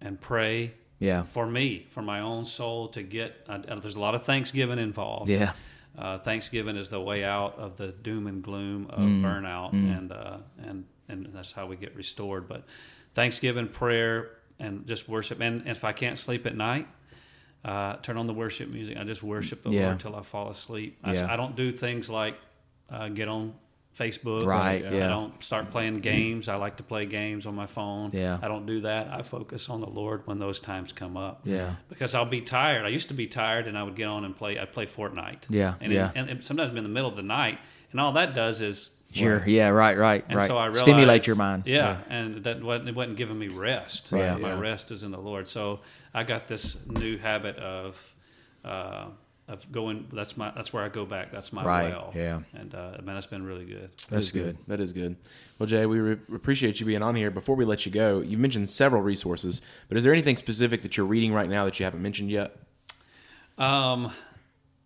and 0.00 0.20
pray 0.20 0.72
Yeah. 0.98 1.22
for 1.24 1.46
me, 1.46 1.86
for 1.90 2.02
my 2.02 2.20
own 2.20 2.44
soul 2.44 2.88
to 2.88 3.02
get. 3.02 3.44
Uh, 3.48 3.58
there's 3.80 3.96
a 3.96 4.00
lot 4.00 4.14
of 4.14 4.22
Thanksgiving 4.24 4.78
involved. 4.78 5.30
Yeah. 5.30 5.52
Uh, 5.96 6.18
Thanksgiving 6.18 6.76
is 6.76 6.90
the 6.90 7.00
way 7.00 7.24
out 7.24 7.56
of 7.58 7.76
the 7.76 7.88
doom 7.88 8.26
and 8.26 8.42
gloom 8.42 8.86
of 8.90 8.98
Mm. 8.98 9.22
burnout, 9.22 9.72
and 9.72 10.10
uh, 10.12 10.38
and 10.58 10.84
and 11.08 11.28
that's 11.32 11.52
how 11.52 11.66
we 11.66 11.76
get 11.76 11.94
restored. 11.94 12.48
But 12.48 12.64
Thanksgiving 13.14 13.68
prayer 13.68 14.30
and 14.58 14.86
just 14.88 15.08
worship, 15.08 15.40
and 15.40 15.66
if 15.68 15.84
I 15.84 15.92
can't 15.92 16.18
sleep 16.18 16.46
at 16.46 16.56
night, 16.56 16.88
uh, 17.64 17.96
turn 17.96 18.16
on 18.16 18.26
the 18.26 18.34
worship 18.34 18.68
music. 18.68 18.96
I 18.96 19.04
just 19.04 19.22
worship 19.22 19.62
the 19.62 19.70
Yeah. 19.70 19.86
Lord 19.86 20.00
till 20.00 20.14
I 20.16 20.22
fall 20.22 20.50
asleep. 20.50 20.98
I, 21.02 21.14
Yeah. 21.14 21.32
I 21.32 21.36
don't 21.36 21.56
do 21.56 21.72
things 21.72 22.10
like 22.10 22.36
uh, 22.90 23.08
get 23.08 23.28
on 23.28 23.54
Facebook. 23.96 24.44
Right, 24.44 24.84
I 24.84 24.90
yeah. 24.90 25.08
don't 25.08 25.40
start 25.42 25.70
playing 25.70 25.98
games. 25.98 26.48
I 26.48 26.56
like 26.56 26.76
to 26.78 26.82
play 26.82 27.06
games 27.06 27.46
on 27.46 27.54
my 27.54 27.66
phone. 27.66 28.10
Yeah. 28.12 28.38
I 28.42 28.48
don't 28.48 28.66
do 28.66 28.80
that. 28.82 29.08
I 29.08 29.22
focus 29.22 29.70
on 29.70 29.80
the 29.80 29.88
Lord 29.88 30.26
when 30.26 30.38
those 30.38 30.58
times 30.60 30.92
come 30.92 31.16
up. 31.16 31.42
Yeah. 31.44 31.76
Because 31.88 32.14
I'll 32.14 32.26
be 32.26 32.40
tired. 32.40 32.84
I 32.84 32.88
used 32.88 33.08
to 33.08 33.14
be 33.14 33.26
tired, 33.26 33.66
and 33.68 33.78
I 33.78 33.82
would 33.84 33.94
get 33.94 34.08
on 34.08 34.24
and 34.24 34.36
play. 34.36 34.58
I'd 34.58 34.72
play 34.72 34.86
Fortnite. 34.86 35.44
Yeah, 35.48 35.74
And, 35.80 35.92
yeah. 35.92 36.08
It, 36.10 36.16
and 36.16 36.30
it, 36.30 36.44
sometimes 36.44 36.70
in 36.70 36.82
the 36.82 36.88
middle 36.88 37.08
of 37.08 37.16
the 37.16 37.22
night, 37.22 37.60
and 37.92 38.00
all 38.00 38.12
that 38.14 38.34
does 38.34 38.60
is 38.60 38.90
Sure. 39.14 39.42
Yeah. 39.46 39.68
Right. 39.68 39.96
Right. 39.96 40.24
and 40.28 40.36
right. 40.36 40.46
so 40.46 40.56
I 40.58 40.66
realized, 40.66 40.80
Stimulate 40.84 41.26
your 41.26 41.36
mind. 41.36 41.64
Yeah, 41.66 41.98
and 42.08 42.42
that 42.44 42.62
wasn't, 42.62 42.88
it 42.88 42.94
wasn't 42.94 43.16
giving 43.16 43.38
me 43.38 43.48
rest. 43.48 44.10
Right. 44.10 44.38
My 44.40 44.50
Yeah. 44.50 44.60
rest 44.60 44.90
is 44.90 45.02
in 45.02 45.10
the 45.12 45.20
Lord. 45.20 45.46
So 45.46 45.80
I 46.12 46.24
got 46.24 46.48
this 46.48 46.86
new 46.88 47.16
habit 47.18 47.56
of 47.56 48.14
uh, 48.64 49.06
of 49.46 49.70
going. 49.70 50.08
That's 50.12 50.36
my. 50.36 50.50
That's 50.54 50.72
where 50.72 50.82
I 50.82 50.88
go 50.88 51.04
back. 51.04 51.30
That's 51.30 51.52
my 51.52 51.64
Right, 51.64 51.90
well. 51.90 52.12
yeah. 52.14 52.40
And 52.54 52.74
uh, 52.74 52.98
man, 53.02 53.14
that's 53.14 53.26
been 53.26 53.44
really 53.44 53.66
good. 53.66 53.90
That 53.96 54.08
That's 54.10 54.26
is 54.26 54.32
good. 54.32 54.56
That 54.68 54.80
is 54.80 54.92
good. 54.92 55.16
Well, 55.58 55.66
Jay, 55.66 55.84
we 55.86 56.00
re- 56.00 56.18
appreciate 56.34 56.80
you 56.80 56.86
being 56.86 57.02
on 57.02 57.14
here. 57.14 57.30
Before 57.30 57.54
we 57.54 57.64
let 57.64 57.84
you 57.86 57.92
go, 57.92 58.20
you 58.20 58.38
mentioned 58.38 58.68
several 58.70 59.02
resources, 59.02 59.60
but 59.88 59.96
is 59.96 60.02
there 60.04 60.12
anything 60.12 60.36
specific 60.36 60.82
that 60.82 60.96
you're 60.96 61.06
reading 61.06 61.32
right 61.32 61.48
now 61.48 61.64
that 61.66 61.78
you 61.78 61.84
haven't 61.84 62.02
mentioned 62.02 62.30
yet? 62.30 62.56
Um, 63.58 64.10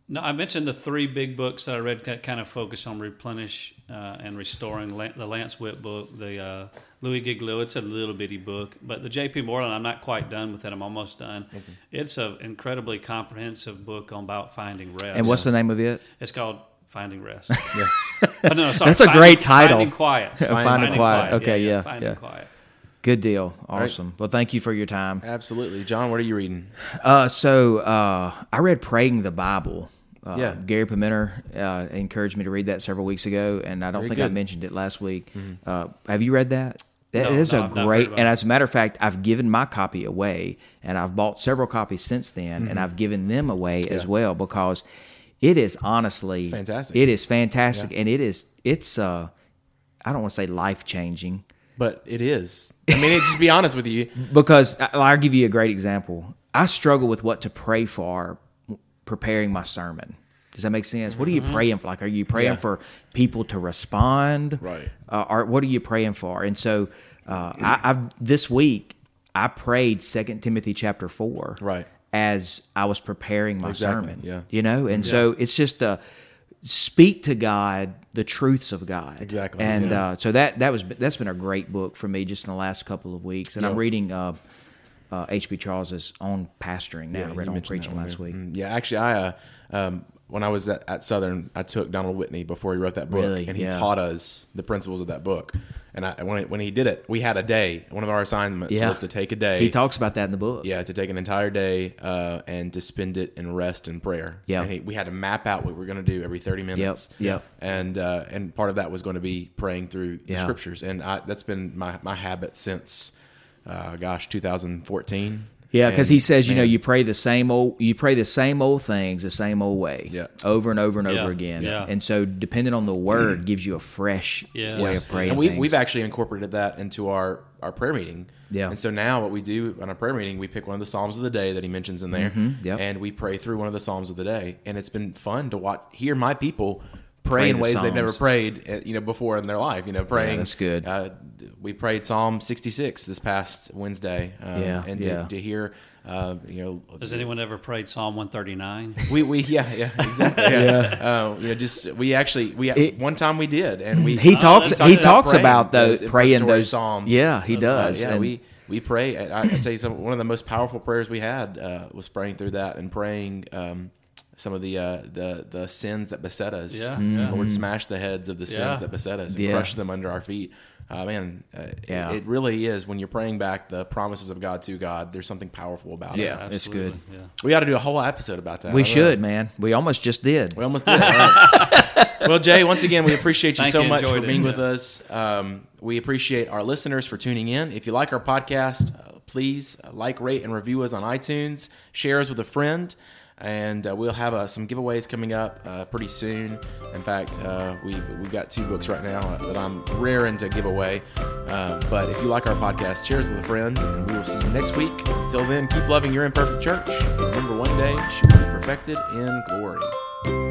no, 0.09 0.21
I 0.21 0.33
mentioned 0.33 0.67
the 0.67 0.73
three 0.73 1.07
big 1.07 1.37
books 1.37 1.67
that 1.67 1.75
I 1.75 1.79
read 1.79 2.05
that 2.07 2.23
kind 2.23 2.41
of 2.41 2.49
focus 2.49 2.87
on 2.87 2.99
replenish 2.99 3.75
uh, 3.91 4.17
and 4.21 4.37
restoring. 4.39 4.97
Lan- 4.97 5.15
The 5.17 5.27
Lance 5.27 5.61
Witt 5.61 5.83
book, 5.83 6.17
the 6.19 6.39
uh, 6.39 6.69
Louis 7.03 7.21
Giglio. 7.21 7.61
It's 7.61 7.77
a 7.77 7.81
little 7.81 8.15
bitty 8.15 8.39
book, 8.39 8.77
but 8.83 9.03
the 9.03 9.09
J.P. 9.09 9.43
Moreland. 9.43 9.75
I'm 9.75 9.83
not 9.83 10.01
quite 10.03 10.31
done 10.31 10.53
with 10.53 10.65
it. 10.65 10.73
I'm 10.73 10.83
almost 10.83 11.19
done. 11.19 11.47
It's 11.93 12.17
an 12.19 12.39
incredibly 12.41 12.99
comprehensive 12.99 13.85
book 13.85 14.13
on 14.13 14.25
about 14.25 14.55
finding 14.55 14.93
rest. 14.95 15.19
And 15.19 15.27
what's 15.27 15.45
the 15.45 15.53
name 15.53 15.71
of 15.71 15.79
it? 15.79 16.01
It's 16.21 16.33
called 16.33 16.59
Finding 16.89 17.23
Rest. 17.23 17.51
yeah. 17.77 17.87
Oh, 18.51 18.55
no, 18.55 18.73
sorry, 18.73 18.89
That's 18.89 19.01
a 19.01 19.05
Finding- 19.05 19.21
great 19.21 19.41
title. 19.41 19.77
Finding 19.79 19.91
Quiet. 19.95 20.39
Finding 20.39 20.95
Quiet. 20.95 21.33
Okay, 21.35 21.63
yeah, 21.65 21.83
Finding 21.83 22.09
yeah. 22.11 22.15
Quiet. 22.15 22.47
Good 23.03 23.21
deal. 23.21 23.55
right. 23.69 23.83
Awesome. 23.85 24.15
Well, 24.19 24.29
thank 24.29 24.55
you 24.55 24.61
for 24.61 24.73
your 24.73 24.87
time. 24.87 25.23
Absolutely, 25.25 25.85
Jon. 25.85 26.11
What 26.11 26.19
are 26.19 26.23
you 26.25 26.35
reading? 26.35 26.67
Uh, 27.03 27.29
so 27.29 27.79
uh, 27.79 28.33
I 28.53 28.59
read 28.59 28.81
Praying 28.83 29.23
the 29.23 29.31
Bible. 29.31 29.91
Uh, 30.29 30.37
Yeah. 30.39 30.55
Gary 30.55 30.87
Pimenter 30.87 31.31
uh, 31.57 31.89
encouraged 31.95 32.37
me 32.37 32.45
to 32.45 32.51
read 32.51 32.67
that 32.67 32.83
several 32.83 33.07
weeks 33.07 33.27
ago, 33.27 33.61
and 33.65 33.85
I 33.85 33.91
don't 33.91 34.03
Very 34.03 34.17
think 34.17 34.21
I 34.21 34.29
mentioned 34.29 34.65
it 34.65 34.73
last 34.73 35.01
week. 35.01 35.33
Uh, 35.67 35.89
have 36.07 36.23
you 36.23 36.33
read 36.33 36.51
that? 36.51 36.83
That 37.13 37.31
No, 37.33 37.39
is 37.39 37.53
no, 37.53 37.61
a 37.61 37.65
I've 37.65 37.71
great, 37.73 38.09
and 38.11 38.29
as 38.29 38.43
a 38.43 38.47
matter 38.47 38.65
of 38.65 38.71
fact, 38.71 38.99
I've 39.01 39.23
given 39.23 39.49
my 39.51 39.65
copy 39.65 40.05
away, 40.05 40.59
and 40.83 40.99
I've 40.99 41.17
bought 41.17 41.41
several 41.41 41.67
copies 41.67 42.03
since 42.03 42.31
then, 42.33 42.63
Mm-hmm. 42.63 42.71
and 42.71 42.79
I've 42.81 42.97
given 42.97 43.29
them 43.29 43.49
away 43.49 43.85
as 43.85 44.07
well 44.07 44.35
because 44.35 44.85
it 45.41 45.57
is 45.57 45.79
honestly 45.83 46.51
fantastic. 46.51 46.95
It 46.97 47.09
is 47.09 47.25
fantastic, 47.25 47.97
and 47.97 48.09
it 48.09 48.21
is 48.21 48.45
it's 48.65 48.99
uh, 48.99 49.29
I 50.05 50.13
don't 50.13 50.21
want 50.21 50.33
to 50.33 50.37
say 50.37 50.47
life 50.47 50.85
changing 50.85 51.45
But 51.79 52.03
it 52.05 52.21
is. 52.21 52.75
I 52.91 52.95
mean, 53.01 53.13
it, 53.13 53.21
just 53.21 53.39
be 53.41 53.49
honest 53.49 53.75
with 53.75 53.87
you. 53.87 54.11
because 54.33 54.77
I'll 54.79 55.17
give 55.17 55.33
you 55.33 55.47
a 55.47 55.49
great 55.49 55.71
example. 55.71 56.35
I 56.53 56.67
struggle 56.67 57.09
with 57.09 57.23
what 57.25 57.41
to 57.43 57.51
pray 57.51 57.85
for 57.87 58.39
preparing 59.09 59.51
my 59.53 59.65
sermon. 59.65 60.15
Does 60.53 60.63
that 60.63 60.71
make 60.71 60.85
sense? 60.85 61.17
What 61.17 61.27
are 61.29 61.33
you 61.33 61.43
praying 61.43 61.79
for? 61.79 61.87
Like, 61.89 62.03
are 62.03 62.07
you 62.07 62.25
praying 62.25 62.49
Mm-hmm. 62.55 62.67
Yeah. 62.69 62.79
for 62.79 62.81
people 63.15 63.45
to 63.45 63.59
respond? 63.59 64.59
Right. 64.61 64.89
Uh, 65.09 65.25
or 65.29 65.45
what 65.47 65.63
are 65.63 65.67
you 65.67 65.81
praying 65.81 66.15
for? 66.15 66.43
And 66.43 66.57
so, 66.59 66.89
uh, 67.27 67.53
I, 67.61 67.81
I've 67.91 68.25
this 68.25 68.49
week 68.51 68.97
I 69.35 69.49
prayed 69.49 70.03
Second 70.03 70.41
Timothy 70.43 70.75
chapter 70.75 71.09
four. 71.09 71.57
Right. 71.61 71.87
As 72.13 72.63
I 72.75 72.87
was 72.87 73.01
preparing 73.01 73.61
my 73.61 73.69
Exactly, 73.71 74.09
sermon. 74.09 74.21
yeah. 74.25 74.41
You 74.51 74.63
know, 74.63 74.87
and 74.87 75.05
so 75.07 75.37
it's 75.39 75.55
just 75.55 75.83
uh 75.83 75.99
speak 76.63 77.23
to 77.25 77.35
God 77.35 77.95
the 78.15 78.25
truths 78.25 78.73
of 78.73 78.85
God. 78.87 79.21
Exactly, 79.21 79.63
And 79.65 79.91
yeah. 79.91 80.09
uh, 80.09 80.17
so 80.17 80.33
that 80.33 80.59
that 80.59 80.73
was 80.73 80.83
that's 80.85 81.19
been 81.19 81.29
a 81.29 81.35
great 81.35 81.71
book 81.73 81.95
for 81.97 82.09
me 82.09 82.25
just 82.25 82.45
in 82.47 82.51
the 82.51 82.57
last 82.57 82.85
couple 82.87 83.15
of 83.15 83.25
weeks. 83.25 83.57
And 83.57 83.65
I'm 83.67 83.77
reading 83.77 84.11
uh, 84.11 84.35
uh, 85.11 85.27
H.B. 85.29 85.57
Charles's 85.57 86.13
on 86.21 86.49
pastoring 86.61 87.09
now. 87.11 87.29
I 87.29 87.33
read 87.33 87.49
on 87.49 87.61
preaching 87.63 87.97
last 87.97 88.19
week. 88.19 88.35
Mm, 88.35 88.57
Yeah, 88.57 88.75
actually, 88.75 88.99
I 88.99 89.13
uh, 89.29 89.33
um, 89.71 90.05
when 90.29 90.43
I 90.43 90.49
was 90.49 90.69
at, 90.69 90.85
at 90.89 91.03
Southern, 91.03 91.49
I 91.55 91.63
took 91.63 91.91
Donald 91.91 92.17
Whitney 92.17 92.45
before 92.45 92.75
he 92.75 92.81
wrote 92.81 92.95
that 92.97 93.09
book, 93.11 93.23
Really? 93.23 93.49
and 93.49 93.57
he 93.57 93.63
Yeah. 93.65 93.71
taught 93.79 93.99
us 93.99 94.47
the 94.55 94.63
principles 94.63 95.01
of 95.01 95.07
that 95.07 95.25
book. 95.25 95.55
And 95.95 96.05
I, 96.05 96.23
when 96.23 96.49
when 96.51 96.61
he 96.61 96.71
did 96.71 96.87
it, 96.87 97.05
we 97.09 97.21
had 97.23 97.37
a 97.39 97.43
day. 97.43 97.87
One 97.91 98.05
of 98.05 98.11
our 98.11 98.21
assignments 98.21 98.77
Yeah. 98.77 98.89
was 98.91 98.99
to 99.01 99.09
take 99.09 99.33
a 99.33 99.37
day. 99.37 99.59
He 99.59 99.71
talks 99.71 99.97
about 99.97 100.15
that 100.15 100.27
in 100.27 100.31
the 100.31 100.37
book. 100.37 100.65
yeah, 100.67 100.83
to 100.83 100.93
take 100.93 101.09
an 101.11 101.17
entire 101.19 101.49
day 101.51 101.97
uh, 102.01 102.43
and 102.47 102.73
to 102.75 102.81
spend 102.83 103.17
it 103.17 103.33
in 103.37 103.53
rest 103.55 103.89
and 103.89 104.01
prayer. 104.03 104.43
Yeah. 104.47 104.63
and 104.63 104.71
he, 104.71 104.81
we 104.81 104.95
had 104.95 105.07
to 105.07 105.11
map 105.13 105.47
out 105.47 105.65
what 105.65 105.73
we 105.75 105.81
were 105.81 105.87
going 105.87 106.05
to 106.05 106.13
do 106.13 106.23
every 106.23 106.39
thirty 106.39 106.63
minutes. 106.63 107.09
yep. 107.19 107.43
and 107.61 107.97
uh, 107.99 108.27
and 108.31 108.55
part 108.55 108.69
of 108.71 108.77
that 108.77 108.91
was 108.93 109.01
going 109.03 109.15
to 109.15 109.21
be 109.21 109.51
praying 109.57 109.89
through 109.89 110.19
the 110.27 110.37
scriptures, 110.37 110.83
and 110.83 111.03
I, 111.03 111.21
that's 111.27 111.43
been 111.43 111.77
my 111.77 111.99
my 112.03 112.15
habit 112.15 112.55
since, 112.55 113.13
uh, 113.69 113.97
gosh, 113.97 114.29
2014. 114.29 115.47
Yeah, 115.71 115.91
because 115.91 116.09
he 116.09 116.19
says, 116.19 116.49
you 116.49 116.55
know, 116.57 116.63
you 116.63 116.79
pray 116.79 117.03
the 117.03 117.13
same 117.13 117.51
old, 117.51 117.77
you 117.79 117.95
pray 117.95 118.15
the 118.15 118.25
same 118.25 118.63
old 118.63 118.81
things 118.83 119.23
the 119.23 119.31
same 119.31 119.61
old 119.61 119.79
way, 119.79 120.09
Yeah. 120.11 120.29
over 120.43 120.71
and 120.71 120.81
over 120.81 120.99
and 120.99 121.07
Yeah, 121.11 121.21
over 121.23 121.31
again. 121.31 121.63
yeah. 121.63 121.85
And 121.87 122.03
so, 122.03 122.25
depending 122.25 122.73
on 122.73 122.87
the 122.87 122.95
word, 122.95 123.45
gives 123.45 123.67
you 123.67 123.75
a 123.75 123.79
fresh 123.81 124.47
Yes. 124.55 124.75
way 124.75 124.97
of 124.97 125.07
praying. 125.09 125.29
and 125.31 125.39
we, 125.39 125.49
things. 125.49 125.61
we've 125.61 125.75
actually 125.75 126.05
incorporated 126.05 126.53
that 126.53 126.79
into 126.79 127.11
our, 127.11 127.41
our 127.61 127.71
prayer 127.71 127.93
meeting. 127.93 128.29
Yeah. 128.51 128.71
And 128.71 128.79
so 128.79 128.89
now 128.89 129.21
what 129.21 129.31
we 129.31 129.43
do 129.43 129.77
on 129.83 129.91
our 129.91 129.95
prayer 129.95 130.15
meeting, 130.15 130.39
we 130.39 130.49
pick 130.49 130.67
one 130.67 130.73
of 130.73 130.81
the 130.81 130.87
Psalms 130.87 131.19
of 131.19 131.23
the 131.23 131.29
day 131.29 131.53
that 131.53 131.63
he 131.63 131.69
mentions 131.69 132.03
in 132.03 132.13
there, 132.13 132.31
Mm-hmm. 132.31 132.67
yep. 132.67 132.81
and 132.81 132.99
we 132.99 133.13
pray 133.13 133.37
through 133.37 133.59
one 133.59 133.67
of 133.67 133.75
the 133.75 133.81
Psalms 133.81 134.09
of 134.09 134.17
the 134.17 134.25
day. 134.25 134.57
And 134.65 134.79
it's 134.79 134.89
been 134.89 135.13
fun 135.13 135.51
to 135.51 135.59
watch, 135.59 135.83
hear 135.93 136.15
my 136.15 136.33
people 136.33 136.83
pray, 137.29 137.41
Pray 137.43 137.51
in 137.51 137.57
the 137.57 137.63
ways 137.63 137.81
they've 137.81 137.95
never 137.95 138.09
Psalms. 138.09 138.19
prayed, 138.19 138.69
uh, 138.69 138.81
you 138.85 138.95
know, 138.95 139.01
before 139.01 139.37
in 139.39 139.47
their 139.47 139.59
life. 139.59 139.87
You 139.87 139.93
know, 139.93 140.05
praying. 140.05 140.39
that's 140.39 140.55
good. 140.55 140.87
Uh, 140.87 141.11
we 141.61 141.73
prayed 141.73 142.07
Psalm 142.07 142.41
66 142.41 143.07
this 143.07 143.19
past 143.19 143.73
Wednesday. 143.75 144.33
Um, 144.43 144.63
Yeah, 144.63 144.85
And 144.87 145.01
yeah. 145.01 145.23
To, 145.23 145.29
to 145.29 145.41
hear, 145.41 145.75
uh, 146.07 146.37
you 146.47 146.65
know, 146.65 146.83
Has 147.01 147.13
anyone 147.13 147.39
ever 147.39 147.59
prayed 147.59 147.89
Psalm 147.89 148.17
139? 148.17 148.95
we, 149.13 149.23
we 149.23 149.41
yeah 149.41 149.71
yeah 149.75 149.91
exactly 149.99 150.45
yeah, 150.45 150.99
Uh, 151.01 151.37
you 151.41 151.49
know 151.49 151.55
just 151.55 151.93
we 151.93 152.15
actually 152.15 152.53
we 152.53 152.71
It- 152.71 152.99
one 152.99 153.15
time 153.17 153.37
we 153.39 153.47
did 153.47 153.83
and 153.83 154.05
we 154.05 154.17
he 154.29 154.35
talks. 154.37 154.71
talks 154.71 154.79
He 154.89 154.95
about 154.95 155.03
talks 155.03 155.31
praying 155.31 155.43
about 155.45 155.73
those 155.73 156.01
those 156.01 156.11
praying 156.11 156.33
imprecatory 156.35 156.59
those 156.61 156.71
psalms. 156.71 157.13
Yeah, 157.13 157.43
he 157.43 157.57
Uh, 157.57 157.61
does. 157.61 158.01
yeah, 158.01 158.11
And- 158.13 158.21
we 158.21 158.41
we 158.69 158.81
pray. 158.81 159.17
I, 159.17 159.41
I 159.43 159.47
tell 159.49 159.73
you, 159.73 159.79
some 159.79 159.99
one 160.03 160.13
of 160.13 160.19
the 160.19 160.25
most 160.25 160.45
powerful 160.47 160.79
prayers 160.79 161.09
we 161.09 161.21
had 161.21 161.59
uh, 161.59 161.89
was 161.93 162.07
praying 162.09 162.37
through 162.37 162.51
that 162.51 162.77
and 162.77 162.91
praying 162.93 163.47
um, 163.53 163.91
some 164.39 164.53
of 164.55 164.63
the 164.63 164.79
uh, 164.79 164.99
the 165.13 165.45
the 165.51 165.67
sins 165.69 166.09
that 166.09 166.23
beset 166.23 166.55
us. 166.55 166.75
Yeah, 166.75 166.99
yeah. 166.99 167.31
Lord, 167.31 167.51
smash 167.51 167.85
the 167.87 167.99
heads 167.99 168.29
of 168.31 168.39
the 168.39 168.47
sins 168.47 168.59
Yeah. 168.59 168.77
that 168.77 168.91
beset 168.91 169.21
us 169.21 169.35
and 169.35 169.45
Yeah. 169.45 169.51
crush 169.53 169.75
them 169.75 169.91
under 169.91 170.11
our 170.11 170.21
feet. 170.23 170.53
Uh, 170.91 171.05
man, 171.05 171.45
uh, 171.55 171.65
Yeah. 171.87 172.13
it, 172.13 172.17
it 172.19 172.27
really 172.27 172.65
is 172.65 172.87
when 172.87 172.99
you're 172.99 173.09
praying 173.09 173.37
back 173.37 173.69
the 173.69 173.85
promises 173.85 174.31
of 174.31 174.41
God 174.41 174.63
to 174.63 174.79
God. 174.79 175.13
There's 175.13 175.27
something 175.27 175.51
powerful 175.51 175.93
about 175.93 176.19
it. 176.19 176.23
Yeah. 176.23 176.49
It's 176.51 176.67
good. 176.67 176.95
Yeah. 177.13 177.19
we 177.45 177.53
ought 177.53 177.61
to 177.61 177.67
do 177.67 177.75
a 177.77 177.79
whole 177.79 178.01
episode 178.01 178.39
about 178.39 178.63
that. 178.63 178.73
we 178.73 178.81
I 178.81 178.85
don't 178.87 178.95
know. 178.97 179.11
should, 179.11 179.21
man. 179.21 179.51
We 179.59 179.75
almost 179.75 180.01
just 180.03 180.23
did. 180.25 180.57
We 180.57 180.65
almost 180.65 180.87
did. 180.87 180.93
All 181.03 181.09
right. 181.11 182.17
well, 182.29 182.39
Jay, 182.39 182.65
once 182.65 182.85
again, 182.85 183.05
we 183.05 183.13
appreciate 183.15 183.59
you 183.59 183.67
so 183.69 183.83
you. 183.83 183.89
much 183.89 184.01
for 184.01 184.07
Enjoyed 184.07 184.25
it. 184.25 184.29
being 184.29 184.43
with 184.43 184.57
Yeah. 184.57 184.65
us. 184.65 185.11
Um, 185.11 185.67
we 185.81 185.99
appreciate 185.99 186.49
our 186.49 186.63
listeners 186.63 187.05
for 187.07 187.19
tuning 187.19 187.49
in. 187.49 187.71
If 187.71 187.87
you 187.87 187.93
like 187.93 188.13
our 188.15 188.21
podcast, 188.21 188.95
uh, 188.99 189.19
please 189.27 189.77
uh, 189.85 189.91
like, 189.93 190.21
rate, 190.23 190.43
and 190.43 190.55
review 190.55 190.83
us 190.85 190.95
on 190.95 191.03
iTunes. 191.03 191.69
Share 191.93 192.19
us 192.19 192.31
with 192.31 192.41
a 192.41 192.45
friend. 192.45 192.95
And 193.41 193.87
uh, 193.87 193.95
we'll 193.95 194.13
have 194.13 194.35
uh, 194.35 194.47
some 194.47 194.67
giveaways 194.67 195.09
coming 195.09 195.33
up 195.33 195.61
uh, 195.65 195.85
pretty 195.85 196.09
soon. 196.09 196.59
In 196.95 197.03
fact, 197.03 197.39
uh, 197.41 197.77
we, 197.85 197.95
we've 198.21 198.33
got 198.33 198.51
two 198.51 198.67
books 198.67 198.89
right 198.89 199.03
now 199.03 199.21
uh, 199.21 199.47
that 199.47 199.57
I'm 199.57 199.85
raring 200.01 200.37
to 200.39 200.49
give 200.49 200.65
away. 200.65 201.03
Uh, 201.17 201.81
but 201.89 202.09
if 202.09 202.21
you 202.21 202.29
like 202.29 202.47
our 202.47 202.55
podcast, 202.55 203.03
us 203.03 203.11
with 203.11 203.39
a 203.39 203.43
friend, 203.43 203.79
and 203.79 204.07
we 204.07 204.17
will 204.17 204.25
see 204.25 204.39
you 204.39 204.51
next 204.51 204.77
week. 204.77 204.93
Until 205.07 205.45
then, 205.47 205.69
keep 205.69 205.87
loving 205.89 206.13
your 206.13 206.25
imperfect 206.25 206.63
church. 206.63 206.89
Remember, 207.19 207.57
one 207.57 207.77
day 207.79 207.97
she 208.11 208.27
will 208.27 208.39
be 208.39 208.51
perfected 208.51 208.99
in 209.13 209.43
glory. 209.49 210.48